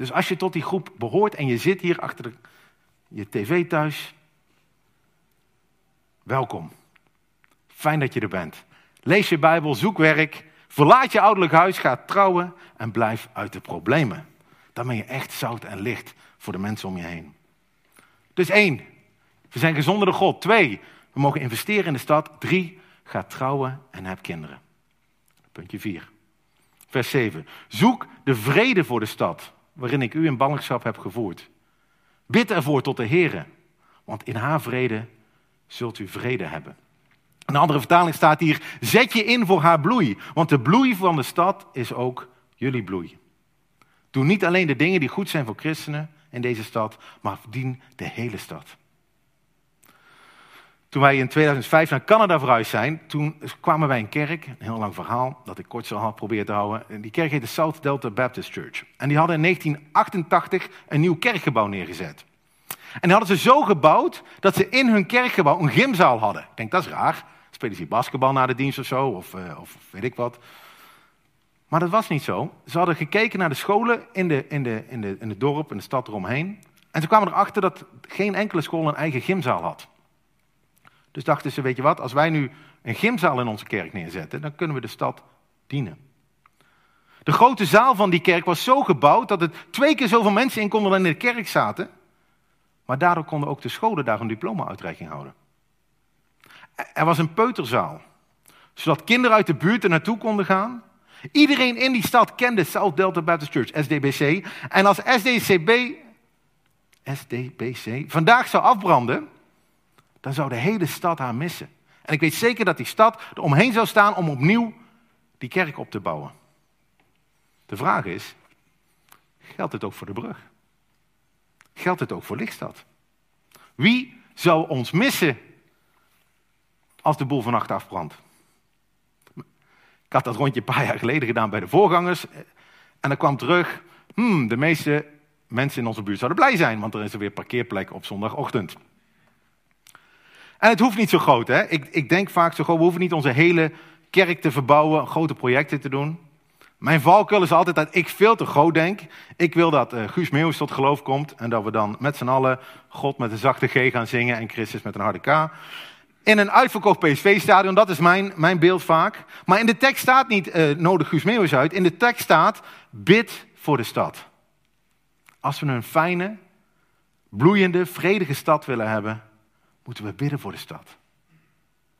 Dus 0.00 0.12
als 0.12 0.28
je 0.28 0.36
tot 0.36 0.52
die 0.52 0.62
groep 0.62 0.90
behoort 0.96 1.34
en 1.34 1.46
je 1.46 1.58
zit 1.58 1.80
hier 1.80 1.98
achter 1.98 2.32
je 3.08 3.28
tv 3.28 3.66
thuis, 3.66 4.14
welkom. 6.22 6.72
Fijn 7.66 8.00
dat 8.00 8.14
je 8.14 8.20
er 8.20 8.28
bent. 8.28 8.64
Lees 9.00 9.28
je 9.28 9.38
Bijbel, 9.38 9.74
zoek 9.74 9.98
werk, 9.98 10.44
verlaat 10.68 11.12
je 11.12 11.20
ouderlijk 11.20 11.52
huis, 11.52 11.78
ga 11.78 11.96
trouwen 11.96 12.54
en 12.76 12.90
blijf 12.90 13.28
uit 13.32 13.52
de 13.52 13.60
problemen. 13.60 14.26
Dan 14.72 14.86
ben 14.86 14.96
je 14.96 15.04
echt 15.04 15.32
zout 15.32 15.64
en 15.64 15.80
licht 15.80 16.14
voor 16.38 16.52
de 16.52 16.58
mensen 16.58 16.88
om 16.88 16.96
je 16.96 17.04
heen. 17.04 17.34
Dus 18.34 18.48
één, 18.48 18.80
we 19.50 19.58
zijn 19.58 19.74
gezonder 19.74 20.06
dan 20.06 20.14
God. 20.14 20.40
Twee, 20.40 20.80
we 21.12 21.20
mogen 21.20 21.40
investeren 21.40 21.86
in 21.86 21.92
de 21.92 21.98
stad. 21.98 22.30
Drie, 22.38 22.80
ga 23.04 23.22
trouwen 23.22 23.82
en 23.90 24.04
heb 24.04 24.22
kinderen. 24.22 24.60
Puntje 25.52 25.80
vier. 25.80 26.10
Vers 26.88 27.10
7. 27.10 27.46
Zoek 27.68 28.06
de 28.24 28.34
vrede 28.34 28.84
voor 28.84 29.00
de 29.00 29.06
stad, 29.06 29.52
waarin 29.80 30.02
ik 30.02 30.14
u 30.14 30.26
in 30.26 30.36
ballingschap 30.36 30.82
heb 30.82 30.98
gevoerd. 30.98 31.50
Bid 32.26 32.50
ervoor 32.50 32.82
tot 32.82 32.96
de 32.96 33.04
Heer, 33.04 33.46
want 34.04 34.22
in 34.24 34.36
haar 34.36 34.60
vrede 34.60 35.06
zult 35.66 35.98
u 35.98 36.08
vrede 36.08 36.44
hebben. 36.44 36.76
Een 37.44 37.56
andere 37.56 37.78
vertaling 37.78 38.14
staat 38.14 38.40
hier: 38.40 38.62
Zet 38.80 39.12
je 39.12 39.24
in 39.24 39.46
voor 39.46 39.60
haar 39.60 39.80
bloei, 39.80 40.18
want 40.34 40.48
de 40.48 40.60
bloei 40.60 40.96
van 40.96 41.16
de 41.16 41.22
stad 41.22 41.66
is 41.72 41.92
ook 41.92 42.28
jullie 42.54 42.84
bloei. 42.84 43.18
Doe 44.10 44.24
niet 44.24 44.44
alleen 44.44 44.66
de 44.66 44.76
dingen 44.76 45.00
die 45.00 45.08
goed 45.08 45.28
zijn 45.28 45.44
voor 45.44 45.56
christenen 45.56 46.10
in 46.30 46.40
deze 46.40 46.64
stad, 46.64 46.98
maar 47.20 47.38
dien 47.48 47.82
de 47.96 48.08
hele 48.08 48.36
stad. 48.36 48.76
Toen 50.90 51.02
wij 51.02 51.16
in 51.16 51.28
2005 51.28 51.90
naar 51.90 52.04
Canada 52.04 52.38
verhuisd 52.38 52.70
zijn, 52.70 53.00
toen 53.06 53.40
kwamen 53.60 53.88
wij 53.88 53.98
een 53.98 54.08
kerk, 54.08 54.46
een 54.46 54.56
heel 54.58 54.78
lang 54.78 54.94
verhaal, 54.94 55.40
dat 55.44 55.58
ik 55.58 55.64
kort 55.68 55.88
had 55.88 56.14
proberen 56.14 56.46
te 56.46 56.52
houden. 56.52 57.02
Die 57.02 57.10
kerk 57.10 57.30
heette 57.30 57.46
South 57.46 57.82
Delta 57.82 58.10
Baptist 58.10 58.52
Church. 58.52 58.84
En 58.96 59.08
die 59.08 59.18
hadden 59.18 59.36
in 59.36 59.42
1988 59.42 60.68
een 60.88 61.00
nieuw 61.00 61.16
kerkgebouw 61.16 61.66
neergezet. 61.66 62.24
En 62.92 63.00
die 63.00 63.10
hadden 63.10 63.36
ze 63.36 63.42
zo 63.42 63.62
gebouwd 63.62 64.22
dat 64.40 64.54
ze 64.54 64.68
in 64.68 64.88
hun 64.88 65.06
kerkgebouw 65.06 65.60
een 65.60 65.70
gymzaal 65.70 66.18
hadden. 66.18 66.42
Ik 66.42 66.56
denk, 66.56 66.70
dat 66.70 66.84
is 66.84 66.90
raar. 66.90 67.24
Spelen 67.50 67.76
ze 67.76 67.86
basketbal 67.86 68.32
na 68.32 68.46
de 68.46 68.54
dienst 68.54 68.78
of 68.78 68.86
zo, 68.86 69.06
of, 69.06 69.34
uh, 69.34 69.60
of 69.60 69.76
weet 69.90 70.04
ik 70.04 70.14
wat. 70.14 70.38
Maar 71.68 71.80
dat 71.80 71.90
was 71.90 72.08
niet 72.08 72.22
zo. 72.22 72.52
Ze 72.66 72.78
hadden 72.78 72.96
gekeken 72.96 73.38
naar 73.38 73.48
de 73.48 73.54
scholen 73.54 74.02
in, 74.12 74.28
de, 74.28 74.44
in, 74.48 74.62
de, 74.62 74.84
in, 74.88 75.00
de, 75.00 75.16
in 75.20 75.28
het 75.28 75.40
dorp, 75.40 75.70
in 75.70 75.76
de 75.76 75.82
stad 75.82 76.08
eromheen. 76.08 76.58
En 76.90 77.00
ze 77.00 77.08
kwamen 77.08 77.28
erachter 77.28 77.62
dat 77.62 77.84
geen 78.08 78.34
enkele 78.34 78.60
school 78.60 78.88
een 78.88 78.94
eigen 78.94 79.20
gymzaal 79.20 79.62
had. 79.62 79.88
Dus 81.12 81.24
dachten 81.24 81.52
ze, 81.52 81.62
weet 81.62 81.76
je 81.76 81.82
wat, 81.82 82.00
als 82.00 82.12
wij 82.12 82.30
nu 82.30 82.50
een 82.82 82.94
gymzaal 82.94 83.40
in 83.40 83.46
onze 83.46 83.64
kerk 83.64 83.92
neerzetten, 83.92 84.40
dan 84.40 84.54
kunnen 84.54 84.76
we 84.76 84.82
de 84.82 84.88
stad 84.88 85.22
dienen. 85.66 85.98
De 87.22 87.32
grote 87.32 87.64
zaal 87.64 87.94
van 87.94 88.10
die 88.10 88.20
kerk 88.20 88.44
was 88.44 88.64
zo 88.64 88.82
gebouwd 88.82 89.28
dat 89.28 89.42
er 89.42 89.50
twee 89.70 89.94
keer 89.94 90.08
zoveel 90.08 90.30
mensen 90.30 90.62
in 90.62 90.68
konden 90.68 90.90
dan 90.90 91.06
in 91.06 91.12
de 91.12 91.18
kerk 91.18 91.48
zaten. 91.48 91.90
Maar 92.84 92.98
daardoor 92.98 93.24
konden 93.24 93.48
ook 93.48 93.60
de 93.60 93.68
scholen 93.68 94.04
daar 94.04 94.20
een 94.20 94.26
diploma-uitreiking 94.26 95.08
houden. 95.08 95.34
Er 96.94 97.04
was 97.04 97.18
een 97.18 97.34
peuterzaal, 97.34 98.00
zodat 98.74 99.04
kinderen 99.04 99.36
uit 99.36 99.46
de 99.46 99.54
buurt 99.54 99.84
er 99.84 99.90
naartoe 99.90 100.18
konden 100.18 100.44
gaan 100.44 100.82
Iedereen 101.32 101.76
in 101.76 101.92
die 101.92 102.06
stad 102.06 102.34
kende 102.34 102.64
South 102.64 102.96
Delta 102.96 103.22
Baptist 103.22 103.52
Church, 103.52 103.84
SDBC. 103.84 104.46
En 104.68 104.86
als 104.86 104.98
SDCB, 105.04 105.70
SDBC 107.04 108.10
vandaag 108.10 108.48
zou 108.48 108.62
afbranden, 108.62 109.28
dan 110.20 110.32
zou 110.32 110.48
de 110.48 110.54
hele 110.54 110.86
stad 110.86 111.18
haar 111.18 111.34
missen. 111.34 111.68
En 112.02 112.14
ik 112.14 112.20
weet 112.20 112.34
zeker 112.34 112.64
dat 112.64 112.76
die 112.76 112.86
stad 112.86 113.22
er 113.34 113.42
omheen 113.42 113.72
zou 113.72 113.86
staan 113.86 114.16
om 114.16 114.28
opnieuw 114.28 114.74
die 115.38 115.48
kerk 115.48 115.78
op 115.78 115.90
te 115.90 116.00
bouwen. 116.00 116.30
De 117.66 117.76
vraag 117.76 118.04
is, 118.04 118.34
geldt 119.38 119.72
het 119.72 119.84
ook 119.84 119.92
voor 119.92 120.06
de 120.06 120.12
brug? 120.12 120.38
Geldt 121.74 122.00
het 122.00 122.12
ook 122.12 122.22
voor 122.22 122.36
Lichtstad? 122.36 122.84
Wie 123.74 124.20
zou 124.34 124.68
ons 124.68 124.90
missen 124.90 125.38
als 127.00 127.16
de 127.16 127.24
boel 127.24 127.42
vannacht 127.42 127.70
afbrandt? 127.70 128.14
Ik 130.10 130.16
had 130.16 130.24
dat 130.24 130.36
rondje 130.36 130.60
een 130.60 130.74
paar 130.74 130.84
jaar 130.84 130.98
geleden 130.98 131.28
gedaan 131.28 131.50
bij 131.50 131.60
de 131.60 131.68
voorgangers. 131.68 132.26
En 133.00 133.08
dan 133.08 133.16
kwam 133.16 133.36
terug, 133.36 133.82
hmm, 134.14 134.48
de 134.48 134.56
meeste 134.56 135.06
mensen 135.46 135.80
in 135.80 135.86
onze 135.86 136.02
buurt 136.02 136.18
zouden 136.18 136.44
blij 136.44 136.56
zijn, 136.56 136.80
want 136.80 136.94
er 136.94 137.02
is 137.02 137.12
er 137.12 137.18
weer 137.18 137.30
parkeerplek 137.30 137.92
op 137.92 138.04
zondagochtend. 138.04 138.76
En 140.60 140.68
het 140.68 140.80
hoeft 140.80 140.96
niet 140.96 141.10
zo 141.10 141.18
groot, 141.18 141.48
hè? 141.48 141.68
Ik, 141.68 141.88
ik 141.90 142.08
denk 142.08 142.30
vaak 142.30 142.54
zo 142.54 142.64
groot, 142.64 142.76
we 142.76 142.82
hoeven 142.82 143.00
niet 143.00 143.12
onze 143.12 143.28
hele 143.28 143.72
kerk 144.10 144.40
te 144.40 144.50
verbouwen, 144.50 145.06
grote 145.06 145.34
projecten 145.34 145.80
te 145.80 145.88
doen. 145.88 146.18
Mijn 146.78 147.00
valkuil 147.00 147.42
is 147.42 147.52
altijd 147.52 147.76
dat 147.76 147.88
ik 147.90 148.08
veel 148.08 148.36
te 148.36 148.46
groot 148.46 148.74
denk. 148.74 149.00
Ik 149.36 149.54
wil 149.54 149.70
dat 149.70 149.94
uh, 149.94 150.08
Guus 150.08 150.30
Meeuwis 150.30 150.56
tot 150.56 150.70
geloof 150.70 151.02
komt 151.02 151.34
en 151.34 151.50
dat 151.50 151.64
we 151.64 151.70
dan 151.70 151.96
met 151.98 152.16
z'n 152.16 152.28
allen 152.28 152.58
God 152.88 153.18
met 153.18 153.30
een 153.30 153.38
zachte 153.38 153.66
G 153.66 153.90
gaan 153.90 154.06
zingen 154.06 154.36
en 154.36 154.48
Christus 154.48 154.82
met 154.82 154.94
een 154.94 155.00
harde 155.00 155.18
K. 155.18 155.50
In 156.22 156.38
een 156.38 156.50
uitverkocht 156.50 156.98
PSV-stadion, 156.98 157.74
dat 157.74 157.90
is 157.90 157.98
mijn, 157.98 158.32
mijn 158.36 158.58
beeld 158.58 158.82
vaak. 158.82 159.24
Maar 159.44 159.60
in 159.60 159.66
de 159.66 159.76
tekst 159.76 160.02
staat 160.02 160.28
niet 160.28 160.56
uh, 160.56 160.76
nodig 160.76 161.08
Guus 161.08 161.22
Meeuwis 161.22 161.54
uit. 161.54 161.72
In 161.72 161.82
de 161.82 161.96
tekst 161.96 162.22
staat 162.22 162.60
bid 162.90 163.46
voor 163.54 163.76
de 163.76 163.82
stad. 163.82 164.24
Als 165.40 165.60
we 165.60 165.66
een 165.66 165.82
fijne, 165.82 166.36
bloeiende, 167.28 167.86
vredige 167.86 168.34
stad 168.34 168.64
willen 168.64 168.90
hebben, 168.90 169.22
moeten 169.90 170.08
we 170.08 170.14
bidden 170.14 170.38
voor 170.38 170.52
de 170.52 170.58
stad. 170.58 170.96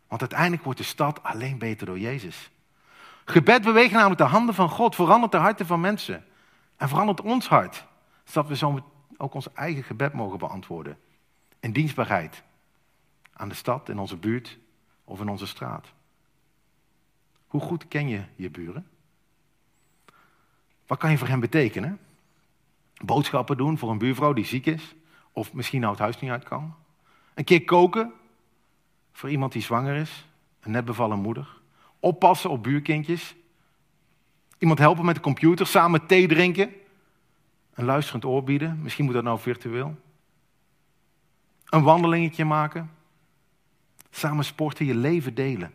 Want 0.09 0.21
uiteindelijk 0.21 0.65
wordt 0.65 0.79
de 0.79 0.85
stad 0.85 1.23
alleen 1.23 1.59
beter 1.59 1.87
door 1.87 1.99
Jezus. 1.99 2.51
Gebed 3.25 3.63
beweegt 3.63 3.93
namelijk 3.93 4.21
de 4.21 4.27
handen 4.27 4.55
van 4.55 4.69
God, 4.69 4.95
verandert 4.95 5.33
de 5.33 5.39
harten 5.39 5.67
van 5.67 5.81
mensen. 5.81 6.25
En 6.77 6.89
verandert 6.89 7.21
ons 7.21 7.49
hart, 7.49 7.87
zodat 8.25 8.49
we 8.49 8.57
zo 8.57 8.91
ook 9.17 9.35
ons 9.35 9.53
eigen 9.53 9.83
gebed 9.83 10.13
mogen 10.13 10.39
beantwoorden. 10.39 10.99
In 11.61 11.73
dienstbaarheid. 11.73 12.43
Aan 13.33 13.49
de 13.49 13.55
stad, 13.55 13.89
in 13.89 13.99
onze 13.99 14.17
buurt 14.17 14.59
of 15.05 15.21
in 15.21 15.29
onze 15.29 15.47
straat. 15.47 15.93
Hoe 17.47 17.61
goed 17.61 17.89
ken 17.89 18.09
je 18.09 18.23
je 18.37 18.51
buren? 18.51 18.89
Wat 20.87 20.99
kan 20.99 21.11
je 21.11 21.19
voor 21.19 21.29
hen 21.29 21.41
betekenen? 21.41 22.01
Boodschappen 23.05 23.57
doen 23.57 23.79
voor 23.79 23.91
een 23.91 23.99
buurvrouw 23.99 24.33
die 24.33 24.45
ziek 24.45 24.67
is, 24.67 24.95
of 25.33 25.53
misschien 25.53 25.81
nou 25.81 25.93
het 25.93 26.03
huis 26.03 26.21
niet 26.21 26.31
uit 26.31 26.45
kan. 26.45 26.75
Een 27.41 27.47
keer 27.47 27.65
koken 27.65 28.13
voor 29.13 29.31
iemand 29.31 29.53
die 29.53 29.63
zwanger 29.63 29.95
is, 29.95 30.27
een 30.61 30.71
net 30.71 30.85
bevallen 30.85 31.19
moeder. 31.19 31.49
Oppassen 32.01 32.51
op 32.51 32.63
buurkindjes. 32.63 33.35
Iemand 34.59 34.79
helpen 34.79 35.05
met 35.05 35.15
de 35.15 35.21
computer, 35.21 35.67
samen 35.67 36.07
thee 36.07 36.29
drinken. 36.29 36.73
Een 37.75 37.85
luisterend 37.85 38.25
oor 38.25 38.45
bieden, 38.45 38.83
misschien 38.83 39.05
moet 39.05 39.15
dat 39.15 39.25
nou 39.25 39.39
virtueel. 39.39 39.97
Een 41.65 41.83
wandelingetje 41.83 42.45
maken. 42.45 42.91
Samen 44.11 44.45
sporten, 44.45 44.87
je 44.87 44.95
leven 44.95 45.35
delen. 45.35 45.73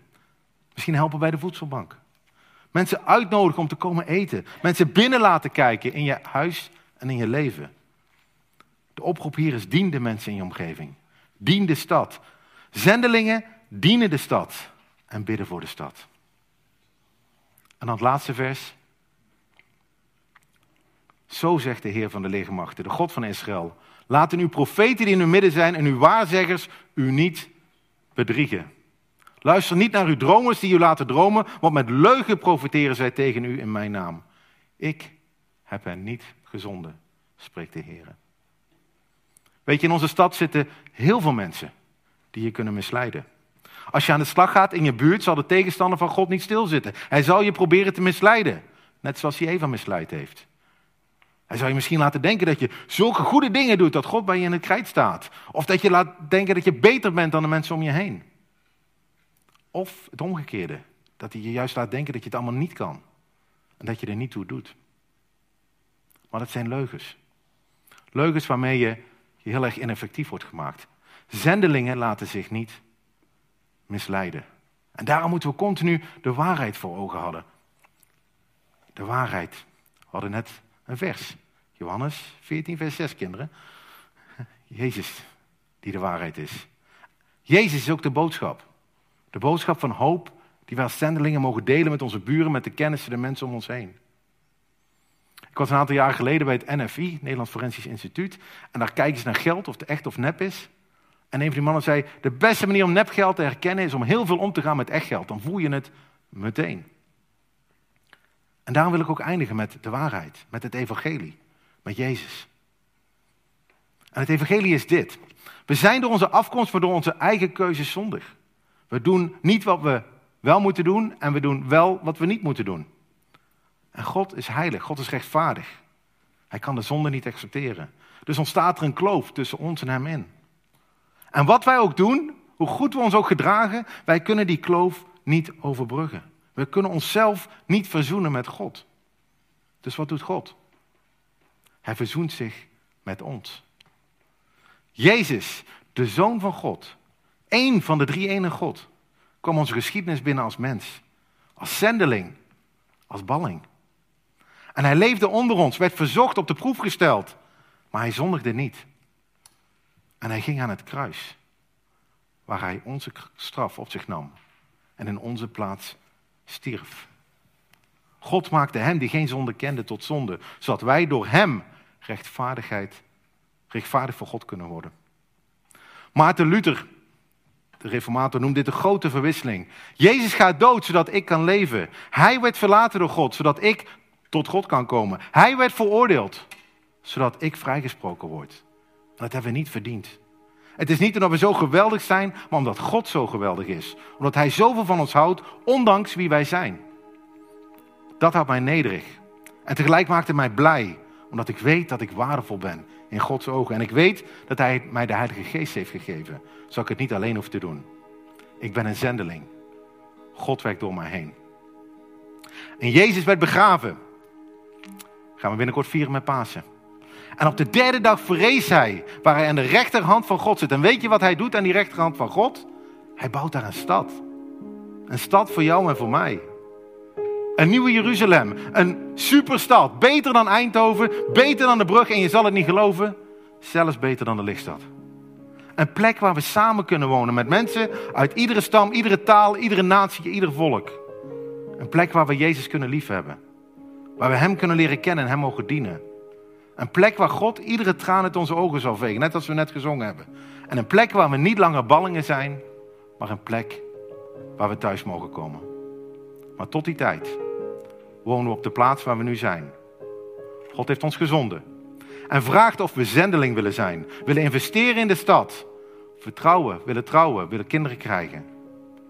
Misschien 0.74 0.96
helpen 0.96 1.20
bij 1.20 1.32
de 1.32 1.38
voedselbank. 1.38 2.00
Mensen 2.72 3.06
uitnodigen 3.06 3.62
om 3.62 3.68
te 3.68 3.76
komen 3.76 4.08
eten. 4.08 4.46
Mensen 4.62 4.92
binnen 4.92 5.20
laten 5.20 5.52
kijken 5.52 5.94
in 5.94 6.04
je 6.04 6.20
huis 6.22 6.70
en 6.98 7.10
in 7.10 7.18
je 7.18 7.28
leven. 7.28 7.74
De 8.94 9.04
oproep 9.04 9.36
hier 9.36 9.54
is: 9.54 9.70
dien 9.70 9.90
de 9.90 10.00
mensen 10.00 10.32
in 10.32 10.38
je 10.38 10.44
omgeving. 10.44 10.94
Dien 11.46 11.66
de 11.66 11.76
stad. 11.76 12.20
Zendelingen 12.72 13.44
dienen 13.68 14.10
de 14.10 14.18
stad 14.18 14.72
en 15.06 15.24
bidden 15.24 15.48
voor 15.48 15.60
de 15.60 15.66
stad. 15.66 16.08
En 17.78 17.88
dan 17.88 17.90
het 17.90 18.00
laatste 18.00 18.34
vers. 18.34 18.76
Zo 21.26 21.58
zegt 21.58 21.82
de 21.82 21.90
Heer 21.90 22.10
van 22.10 22.22
de 22.22 22.30
legermachten, 22.30 22.84
de 22.84 22.90
God 22.90 23.12
van 23.12 23.24
Israël. 23.24 23.78
Laten 24.08 24.40
uw 24.40 24.50
profeten 24.50 25.06
die 25.06 25.14
in 25.16 25.22
uw 25.22 25.28
midden 25.28 25.52
zijn 25.52 25.76
en 25.76 25.86
uw 25.86 25.98
waarzeggers 25.98 26.68
u 26.94 27.12
niet 27.12 27.50
bedriegen. 28.14 28.74
Luister 29.40 29.76
niet 29.76 29.92
naar 29.92 30.06
uw 30.06 30.18
dromers 30.18 30.60
die 30.60 30.74
u 30.74 30.80
laten 30.80 31.08
dromen, 31.08 31.46
want 31.62 31.74
met 31.74 31.90
leugen 31.90 32.38
profiteren 32.38 32.96
zij 32.96 33.12
tegen 33.12 33.44
u 33.44 33.60
in 33.60 33.72
mijn 33.72 33.92
naam. 33.92 34.24
Ik 34.76 35.12
heb 35.64 35.84
hen 35.84 36.04
niet 36.04 36.24
gezonden, 36.44 37.00
spreekt 37.36 37.74
de 37.74 37.80
Heer. 37.82 38.16
Weet 39.66 39.82
je, 39.82 39.88
in 39.88 39.94
onze 39.94 40.08
stad 40.08 40.36
zitten 40.36 40.70
heel 40.92 41.22
veel 41.22 41.34
mensen 41.34 41.74
die 42.32 42.44
je 42.44 42.52
kunnen 42.52 42.74
misleiden. 42.74 43.26
Als 43.92 44.06
je 44.06 44.12
aan 44.12 44.20
de 44.20 44.26
slag 44.26 44.52
gaat 44.52 44.74
in 44.74 44.84
je 44.84 44.94
buurt, 44.94 45.24
zal 45.24 45.36
de 45.36 45.46
tegenstander 45.46 45.98
van 45.98 46.10
God 46.10 46.30
niet 46.30 46.42
stilzitten. 46.42 46.94
Hij 47.10 47.24
zal 47.24 47.42
je 47.42 47.52
proberen 47.52 47.94
te 47.94 48.02
misleiden, 48.02 48.64
net 49.00 49.20
zoals 49.20 49.40
hij 49.40 49.48
Eva 49.48 49.68
misleid 49.68 50.12
heeft. 50.12 50.48
Hij 51.46 51.58
zal 51.58 51.68
je 51.68 51.74
misschien 51.74 52.00
laten 52.00 52.22
denken 52.22 52.46
dat 52.46 52.60
je 52.60 52.70
zulke 52.88 53.22
goede 53.22 53.52
dingen 53.52 53.78
doet 53.78 53.94
dat 53.94 54.06
God 54.06 54.26
bij 54.26 54.38
je 54.38 54.44
in 54.44 54.52
het 54.52 54.62
krijt 54.62 54.88
staat. 54.88 55.30
Of 55.52 55.66
dat 55.66 55.82
je 55.82 55.90
laat 55.90 56.30
denken 56.30 56.56
dat 56.56 56.64
je 56.64 56.74
beter 56.74 57.14
bent 57.14 57.32
dan 57.32 57.42
de 57.42 57.48
mensen 57.48 57.76
om 57.76 57.82
je 57.82 57.92
heen. 57.92 58.24
Of 59.72 60.08
het 60.12 60.22
omgekeerde, 60.22 60.80
dat 61.18 61.34
hij 61.34 61.42
je 61.42 61.52
juist 61.52 61.76
laat 61.76 61.92
denken 61.92 62.14
dat 62.14 62.24
je 62.24 62.30
het 62.30 62.38
allemaal 62.38 62.60
niet 62.60 62.74
kan. 62.74 63.02
En 63.78 63.86
dat 63.86 64.00
je 64.00 64.08
er 64.08 64.16
niet 64.16 64.32
toe 64.32 64.46
doet. 64.46 64.76
Maar 66.30 66.40
dat 66.40 66.50
zijn 66.50 66.68
leugens. 66.68 67.18
Leugens 68.12 68.46
waarmee 68.46 68.80
je 68.80 68.98
heel 69.52 69.66
erg 69.66 69.80
ineffectief 69.80 70.30
wordt 70.30 70.44
gemaakt. 70.44 70.88
Zendelingen 71.28 71.98
laten 71.98 72.28
zich 72.28 72.52
niet 72.52 72.82
misleiden. 73.86 74.46
En 74.92 75.06
daarom 75.06 75.30
moeten 75.30 75.50
we 75.50 75.56
continu 75.56 76.02
de 76.22 76.34
waarheid 76.34 76.78
voor 76.78 76.98
ogen 76.98 77.20
houden. 77.20 77.44
De 78.94 79.04
waarheid. 79.06 79.66
We 80.00 80.06
hadden 80.10 80.32
net 80.32 80.62
een 80.86 80.98
vers. 80.98 81.36
Johannes 81.74 82.38
14, 82.40 82.78
vers 82.78 82.96
6, 82.96 83.16
kinderen. 83.16 83.52
Jezus, 84.64 85.24
die 85.80 85.92
de 85.92 86.00
waarheid 86.00 86.38
is. 86.38 86.68
Jezus 87.42 87.82
is 87.82 87.90
ook 87.90 88.02
de 88.02 88.10
boodschap. 88.10 88.68
De 89.30 89.40
boodschap 89.40 89.80
van 89.80 89.92
hoop 89.92 90.32
die 90.66 90.78
we 90.78 90.84
als 90.84 90.98
zendelingen 90.98 91.42
mogen 91.42 91.64
delen 91.64 91.92
met 91.92 92.02
onze 92.02 92.20
buren, 92.20 92.52
met 92.52 92.64
de 92.64 92.70
kennissen, 92.70 93.10
de 93.10 93.18
mensen 93.18 93.48
om 93.48 93.54
ons 93.54 93.68
heen. 93.68 93.98
Ik 95.56 95.62
was 95.62 95.70
een 95.70 95.78
aantal 95.78 95.96
jaar 95.96 96.14
geleden 96.14 96.48
bij 96.48 96.56
het 96.56 96.76
NFI, 96.76 97.18
Nederlands 97.22 97.52
Forensisch 97.52 97.86
Instituut. 97.86 98.38
En 98.72 98.80
daar 98.80 98.94
kijken 98.94 99.20
ze 99.20 99.26
naar 99.26 99.36
geld, 99.36 99.68
of 99.68 99.74
het 99.80 99.90
echt 99.90 100.08
of 100.08 100.18
nep 100.18 100.42
is. 100.42 100.70
En 101.30 101.40
een 101.40 101.46
van 101.46 101.56
die 101.56 101.62
mannen 101.62 101.84
zei, 101.84 102.06
de 102.22 102.32
beste 102.32 102.68
manier 102.68 102.84
om 102.84 102.92
nepgeld 102.92 103.36
te 103.36 103.42
herkennen 103.42 103.86
is 103.86 103.94
om 103.94 104.04
heel 104.04 104.26
veel 104.26 104.38
om 104.38 104.54
te 104.54 104.62
gaan 104.62 104.78
met 104.78 104.90
echt 104.90 105.06
geld. 105.06 105.28
Dan 105.28 105.42
voel 105.42 105.58
je 105.58 105.70
het 105.70 105.92
meteen. 106.30 106.86
En 108.64 108.74
daarom 108.74 108.92
wil 108.92 109.02
ik 109.02 109.10
ook 109.10 109.20
eindigen 109.20 109.56
met 109.56 109.78
de 109.82 109.90
waarheid, 109.90 110.46
met 110.50 110.64
het 110.64 110.74
evangelie, 110.74 111.38
met 111.82 111.96
Jezus. 111.96 112.48
En 114.12 114.22
het 114.22 114.30
evangelie 114.30 114.74
is 114.74 114.88
dit. 114.88 115.20
We 115.66 115.76
zijn 115.76 116.02
door 116.02 116.12
onze 116.12 116.30
afkomst, 116.30 116.72
maar 116.72 116.82
door 116.82 116.94
onze 116.94 117.16
eigen 117.16 117.52
keuzes 117.52 117.92
zondig. 117.92 118.36
We 118.88 119.02
doen 119.02 119.36
niet 119.42 119.64
wat 119.64 119.82
we 119.82 120.02
wel 120.40 120.60
moeten 120.60 120.84
doen 120.84 121.20
en 121.20 121.34
we 121.34 121.40
doen 121.40 121.70
wel 121.70 122.00
wat 122.04 122.18
we 122.18 122.26
niet 122.26 122.42
moeten 122.42 122.66
doen. 122.66 122.94
En 123.96 124.04
God 124.04 124.36
is 124.36 124.48
heilig, 124.48 124.84
God 124.84 125.00
is 125.00 125.10
rechtvaardig. 125.10 125.82
Hij 126.48 126.60
kan 126.60 126.76
de 126.76 126.82
zonde 126.82 127.10
niet 127.10 127.26
accepteren. 127.26 127.94
Dus 128.24 128.38
ontstaat 128.38 128.78
er 128.78 128.84
een 128.84 128.94
kloof 128.94 129.32
tussen 129.32 129.58
ons 129.58 129.82
en 129.82 129.90
hem 129.90 130.08
in. 130.08 130.32
En 131.32 131.46
wat 131.46 131.64
wij 131.64 131.78
ook 131.78 131.98
doen, 131.98 132.36
hoe 132.56 132.68
goed 132.68 132.94
we 132.94 133.00
ons 133.00 133.14
ook 133.14 133.28
gedragen, 133.28 133.88
wij 134.06 134.22
kunnen 134.22 134.48
die 134.48 134.58
kloof 134.58 135.06
niet 135.24 135.52
overbruggen. 135.60 136.32
We 136.54 136.66
kunnen 136.66 136.92
onszelf 136.92 137.50
niet 137.66 137.88
verzoenen 137.88 138.32
met 138.32 138.48
God. 138.48 138.86
Dus 139.82 139.96
wat 139.96 140.10
doet 140.10 140.22
God? 140.22 140.56
Hij 141.82 141.96
verzoent 141.96 142.32
zich 142.32 142.66
met 143.04 143.22
ons. 143.22 143.64
Jezus, 144.92 145.64
de 145.94 146.08
Zoon 146.08 146.40
van 146.40 146.54
God, 146.54 146.96
één 147.48 147.82
van 147.82 147.98
de 147.98 148.06
drie 148.06 148.28
ene 148.28 148.50
God, 148.50 148.90
kwam 149.40 149.58
onze 149.58 149.74
geschiedenis 149.74 150.22
binnen 150.22 150.44
als 150.44 150.58
mens, 150.58 151.02
als 151.54 151.78
zendeling, 151.78 152.34
als 153.08 153.26
balling. 153.26 153.62
En 154.76 154.84
hij 154.84 154.96
leefde 154.96 155.28
onder 155.28 155.58
ons, 155.58 155.78
werd 155.78 155.94
verzocht, 155.94 156.38
op 156.38 156.48
de 156.48 156.54
proef 156.54 156.78
gesteld, 156.78 157.36
maar 157.90 158.02
hij 158.02 158.12
zondigde 158.12 158.54
niet. 158.54 158.86
En 160.18 160.30
hij 160.30 160.42
ging 160.42 160.62
aan 160.62 160.70
het 160.70 160.84
kruis, 160.84 161.38
waar 162.46 162.60
hij 162.60 162.82
onze 162.84 163.12
straf 163.36 163.80
op 163.80 163.92
zich 163.92 164.08
nam 164.08 164.34
en 164.96 165.08
in 165.08 165.18
onze 165.18 165.48
plaats 165.48 165.96
stierf. 166.46 167.08
God 168.20 168.50
maakte 168.50 168.78
hem 168.78 168.98
die 168.98 169.10
geen 169.10 169.28
zonde 169.28 169.54
kende 169.54 169.84
tot 169.84 170.04
zonde, 170.04 170.40
zodat 170.60 170.82
wij 170.82 171.08
door 171.08 171.28
hem 171.28 171.64
rechtvaardigheid, 172.00 173.02
rechtvaardig 173.68 174.16
voor 174.16 174.28
God 174.28 174.46
kunnen 174.46 174.68
worden. 174.68 174.92
Maarten 176.14 176.48
Luther, 176.48 176.88
De 177.78 177.88
reformator 177.88 178.40
noemt 178.40 178.56
dit 178.56 178.66
de 178.66 178.72
grote 178.72 179.10
verwisseling. 179.10 179.68
Jezus 179.94 180.34
gaat 180.34 180.60
dood 180.60 180.86
zodat 180.86 181.14
ik 181.14 181.26
kan 181.26 181.44
leven. 181.44 181.90
Hij 182.10 182.40
werd 182.40 182.58
verlaten 182.58 183.00
door 183.00 183.10
God 183.10 183.36
zodat 183.36 183.64
ik 183.64 183.86
tot 184.30 184.48
God 184.48 184.66
kan 184.66 184.86
komen. 184.86 185.20
Hij 185.32 185.58
werd 185.58 185.74
veroordeeld 185.74 186.46
zodat 187.02 187.36
ik 187.40 187.56
vrijgesproken 187.56 188.28
word. 188.28 188.64
Dat 189.16 189.34
hebben 189.34 189.52
we 189.52 189.58
niet 189.58 189.70
verdiend. 189.70 190.20
Het 190.76 190.90
is 190.90 191.00
niet 191.00 191.14
omdat 191.14 191.30
we 191.30 191.38
zo 191.38 191.54
geweldig 191.54 192.02
zijn, 192.02 192.30
maar 192.30 192.60
omdat 192.60 192.80
God 192.80 193.08
zo 193.08 193.28
geweldig 193.28 193.66
is. 193.66 193.96
Omdat 194.18 194.36
Hij 194.36 194.50
zoveel 194.50 194.86
van 194.86 195.00
ons 195.00 195.14
houdt, 195.14 195.42
ondanks 195.66 196.16
wie 196.16 196.30
wij 196.30 196.44
zijn. 196.44 196.80
Dat 198.18 198.34
houdt 198.34 198.50
mij 198.50 198.60
nederig. 198.60 199.04
En 199.64 199.76
tegelijk 199.76 200.08
maakt 200.08 200.28
het 200.28 200.36
mij 200.36 200.50
blij, 200.50 201.00
omdat 201.30 201.48
ik 201.48 201.58
weet 201.58 201.90
dat 201.90 202.02
ik 202.02 202.12
waardevol 202.12 202.58
ben 202.58 202.86
in 203.10 203.20
Gods 203.20 203.48
ogen. 203.48 203.76
En 203.76 203.82
ik 203.82 203.92
weet 203.92 204.24
dat 204.48 204.58
Hij 204.58 204.84
mij 204.92 205.06
de 205.06 205.16
Heilige 205.16 205.44
Geest 205.44 205.74
heeft 205.74 205.92
gegeven, 205.92 206.42
zodat 206.62 206.84
ik 206.84 206.90
het 206.90 207.00
niet 207.00 207.14
alleen 207.14 207.36
hoef 207.36 207.50
te 207.50 207.60
doen. 207.60 207.86
Ik 208.60 208.74
ben 208.74 208.86
een 208.86 208.96
zendeling. 208.96 209.44
God 210.34 210.62
werkt 210.62 210.80
door 210.80 210.94
mij 210.94 211.10
heen. 211.10 211.34
En 212.80 212.90
Jezus 212.90 213.24
werd 213.24 213.40
begraven. 213.40 213.98
Gaan 215.46 215.54
we 215.54 215.60
binnenkort 215.64 215.94
vieren 215.94 216.12
met 216.12 216.24
Pasen. 216.24 216.64
En 217.36 217.48
op 217.48 217.58
de 217.58 217.70
derde 217.70 218.02
dag 218.02 218.20
vrees 218.20 218.70
hij, 218.70 219.04
waar 219.24 219.36
hij 219.36 219.48
aan 219.48 219.56
de 219.56 219.62
rechterhand 219.62 220.26
van 220.26 220.40
God 220.40 220.60
zit. 220.60 220.72
En 220.72 220.82
weet 220.82 221.02
je 221.02 221.10
wat 221.10 221.22
hij 221.22 221.36
doet 221.36 221.56
aan 221.56 221.64
die 221.64 221.72
rechterhand 221.72 222.18
van 222.18 222.30
God? 222.30 222.66
Hij 223.16 223.30
bouwt 223.30 223.52
daar 223.52 223.66
een 223.66 223.74
stad. 223.74 224.12
Een 225.08 225.20
stad 225.20 225.52
voor 225.52 225.64
jou 225.64 225.90
en 225.90 225.98
voor 225.98 226.10
mij. 226.10 226.40
Een 227.56 227.70
nieuwe 227.70 227.92
Jeruzalem. 227.92 228.54
Een 228.72 229.12
superstad. 229.16 230.00
Beter 230.00 230.34
dan 230.34 230.48
Eindhoven. 230.48 231.12
Beter 231.34 231.66
dan 231.66 231.78
de 231.78 231.86
brug. 231.86 232.10
En 232.10 232.20
je 232.20 232.30
zal 232.30 232.46
het 232.46 232.54
niet 232.54 232.66
geloven. 232.66 233.16
Zelfs 233.60 234.00
beter 234.00 234.26
dan 234.26 234.38
de 234.38 234.44
lichtstad. 234.44 234.82
Een 235.76 235.94
plek 235.94 236.20
waar 236.20 236.34
we 236.34 236.42
samen 236.42 236.86
kunnen 236.86 237.08
wonen 237.08 237.34
met 237.34 237.48
mensen 237.48 237.90
uit 238.14 238.34
iedere 238.34 238.62
stam, 238.62 238.92
iedere 238.92 239.24
taal, 239.24 239.58
iedere 239.58 239.82
natie, 239.82 240.32
ieder 240.32 240.54
volk. 240.54 240.92
Een 241.78 241.90
plek 241.90 242.14
waar 242.14 242.26
we 242.26 242.38
Jezus 242.38 242.68
kunnen 242.68 242.90
liefhebben. 242.90 243.46
Waar 244.18 244.30
we 244.30 244.36
Hem 244.36 244.56
kunnen 244.56 244.78
leren 244.78 245.00
kennen 245.00 245.24
en 245.24 245.30
Hem 245.30 245.40
mogen 245.40 245.68
dienen. 245.68 246.02
Een 246.76 246.92
plek 246.92 247.18
waar 247.18 247.30
God 247.30 247.58
iedere 247.58 247.96
traan 247.96 248.24
uit 248.24 248.36
onze 248.36 248.56
ogen 248.56 248.82
zal 248.82 248.98
vegen, 248.98 249.20
net 249.20 249.36
als 249.36 249.48
we 249.48 249.54
net 249.54 249.72
gezongen 249.72 250.06
hebben. 250.06 250.26
En 250.68 250.78
een 250.78 250.88
plek 250.88 251.12
waar 251.12 251.30
we 251.30 251.38
niet 251.38 251.58
langer 251.58 251.86
ballingen 251.86 252.24
zijn, 252.24 252.60
maar 253.20 253.30
een 253.30 253.44
plek 253.44 253.82
waar 254.58 254.70
we 254.70 254.78
thuis 254.78 255.04
mogen 255.04 255.30
komen. 255.30 255.60
Maar 256.58 256.70
tot 256.70 256.86
die 256.86 256.96
tijd 256.96 257.38
wonen 258.24 258.46
we 258.46 258.58
op 258.58 258.64
de 258.64 258.70
plaats 258.70 259.04
waar 259.04 259.18
we 259.18 259.24
nu 259.24 259.36
zijn. 259.36 259.72
God 260.74 260.88
heeft 260.88 261.04
ons 261.04 261.16
gezonden 261.16 261.64
en 262.28 262.44
vraagt 262.44 262.80
of 262.80 262.94
we 262.94 263.06
zendeling 263.06 263.56
willen 263.56 263.74
zijn, 263.74 264.06
willen 264.26 264.44
investeren 264.44 265.02
in 265.02 265.08
de 265.08 265.16
stad, 265.16 265.66
vertrouwen, 266.18 266.80
willen 266.86 267.04
trouwen, 267.04 267.50
willen 267.50 267.68
kinderen 267.68 267.98
krijgen. 267.98 268.46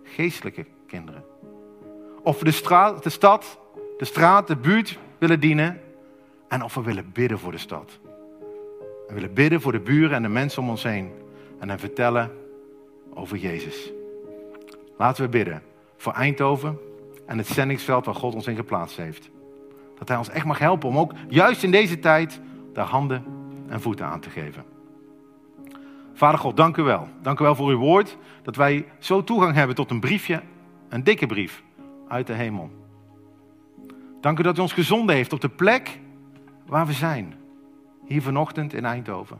Geestelijke 0.03 0.65
kinderen. 0.87 1.23
Of 2.23 2.39
we 2.39 2.45
de, 2.45 2.51
straat, 2.51 3.03
de 3.03 3.09
stad, 3.09 3.59
de 3.97 4.05
straat, 4.05 4.47
de 4.47 4.55
buurt 4.55 4.99
willen 5.17 5.39
dienen 5.39 5.81
en 6.47 6.63
of 6.63 6.73
we 6.73 6.81
willen 6.81 7.11
bidden 7.13 7.39
voor 7.39 7.51
de 7.51 7.57
stad. 7.57 7.99
We 9.07 9.13
willen 9.13 9.33
bidden 9.33 9.61
voor 9.61 9.71
de 9.71 9.79
buren 9.79 10.15
en 10.15 10.21
de 10.21 10.29
mensen 10.29 10.61
om 10.61 10.69
ons 10.69 10.83
heen. 10.83 11.11
En 11.59 11.69
hen 11.69 11.79
vertellen 11.79 12.31
over 13.13 13.37
Jezus. 13.37 13.91
Laten 14.97 15.23
we 15.23 15.29
bidden 15.29 15.63
voor 15.97 16.13
Eindhoven 16.13 16.77
en 17.25 17.37
het 17.37 17.47
zendingsveld 17.47 18.05
waar 18.05 18.15
God 18.15 18.35
ons 18.35 18.47
in 18.47 18.55
geplaatst 18.55 18.97
heeft. 18.97 19.29
Dat 19.97 20.07
Hij 20.07 20.17
ons 20.17 20.29
echt 20.29 20.45
mag 20.45 20.59
helpen 20.59 20.89
om 20.89 20.97
ook 20.97 21.13
juist 21.29 21.63
in 21.63 21.71
deze 21.71 21.99
tijd 21.99 22.39
daar 22.73 22.85
handen 22.85 23.23
en 23.67 23.81
voeten 23.81 24.05
aan 24.05 24.19
te 24.19 24.29
geven. 24.29 24.63
Vader 26.13 26.39
God, 26.39 26.57
dank 26.57 26.77
u 26.77 26.83
wel. 26.83 27.07
Dank 27.21 27.39
u 27.39 27.43
wel 27.43 27.55
voor 27.55 27.69
uw 27.69 27.77
woord. 27.77 28.17
Dat 28.43 28.55
wij 28.55 28.85
zo 28.99 29.23
toegang 29.23 29.55
hebben 29.55 29.75
tot 29.75 29.91
een 29.91 29.99
briefje, 29.99 30.41
een 30.89 31.03
dikke 31.03 31.25
brief 31.25 31.63
uit 32.07 32.27
de 32.27 32.33
hemel. 32.33 32.84
Dank 34.25 34.39
u 34.39 34.43
dat 34.43 34.57
u 34.57 34.61
ons 34.61 34.73
gezonden 34.73 35.15
heeft 35.15 35.33
op 35.33 35.41
de 35.41 35.49
plek 35.49 35.99
waar 36.67 36.85
we 36.85 36.93
zijn. 36.93 37.33
Hier 38.05 38.21
vanochtend 38.21 38.73
in 38.73 38.85
Eindhoven. 38.85 39.37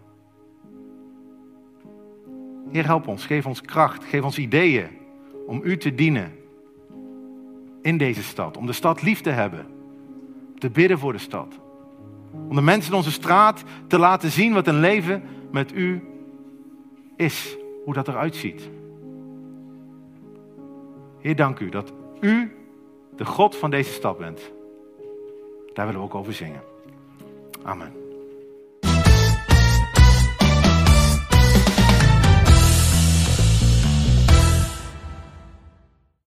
Heer, 2.72 2.86
help 2.86 3.08
ons. 3.08 3.26
Geef 3.26 3.46
ons 3.46 3.62
kracht. 3.62 4.04
Geef 4.04 4.24
ons 4.24 4.38
ideeën 4.38 4.88
om 5.48 5.62
u 5.64 5.78
te 5.78 5.96
dienen 5.96 6.32
in 7.82 7.98
deze 7.98 8.24
stad. 8.24 8.58
Om 8.58 8.66
de 8.66 8.74
stad 8.74 9.02
lief 9.02 9.22
te 9.22 9.30
hebben. 9.30 9.66
Te 10.58 10.70
bidden 10.70 11.00
voor 11.00 11.12
de 11.12 11.20
stad. 11.20 11.60
Om 12.32 12.56
de 12.56 12.62
mensen 12.62 12.92
in 12.92 12.98
onze 12.98 13.12
straat 13.12 13.64
te 13.88 14.00
laten 14.00 14.32
zien 14.32 14.54
wat 14.54 14.68
een 14.68 14.80
leven 14.80 15.24
met 15.52 15.74
u 15.74 16.04
is. 17.16 17.58
Hoe 17.86 17.94
dat 17.94 18.08
eruit 18.08 18.36
ziet. 18.36 18.70
Heer, 21.20 21.36
dank 21.36 21.60
u 21.60 21.70
dat 21.70 21.94
u 22.20 22.56
de 23.16 23.26
God 23.26 23.56
van 23.56 23.70
deze 23.70 23.92
stad 23.92 24.18
bent. 24.18 24.54
Daar 25.76 25.86
willen 25.86 26.02
we 26.02 26.08
ook 26.08 26.16
over 26.16 26.34
zingen. 26.34 26.62
Amen. 27.64 28.05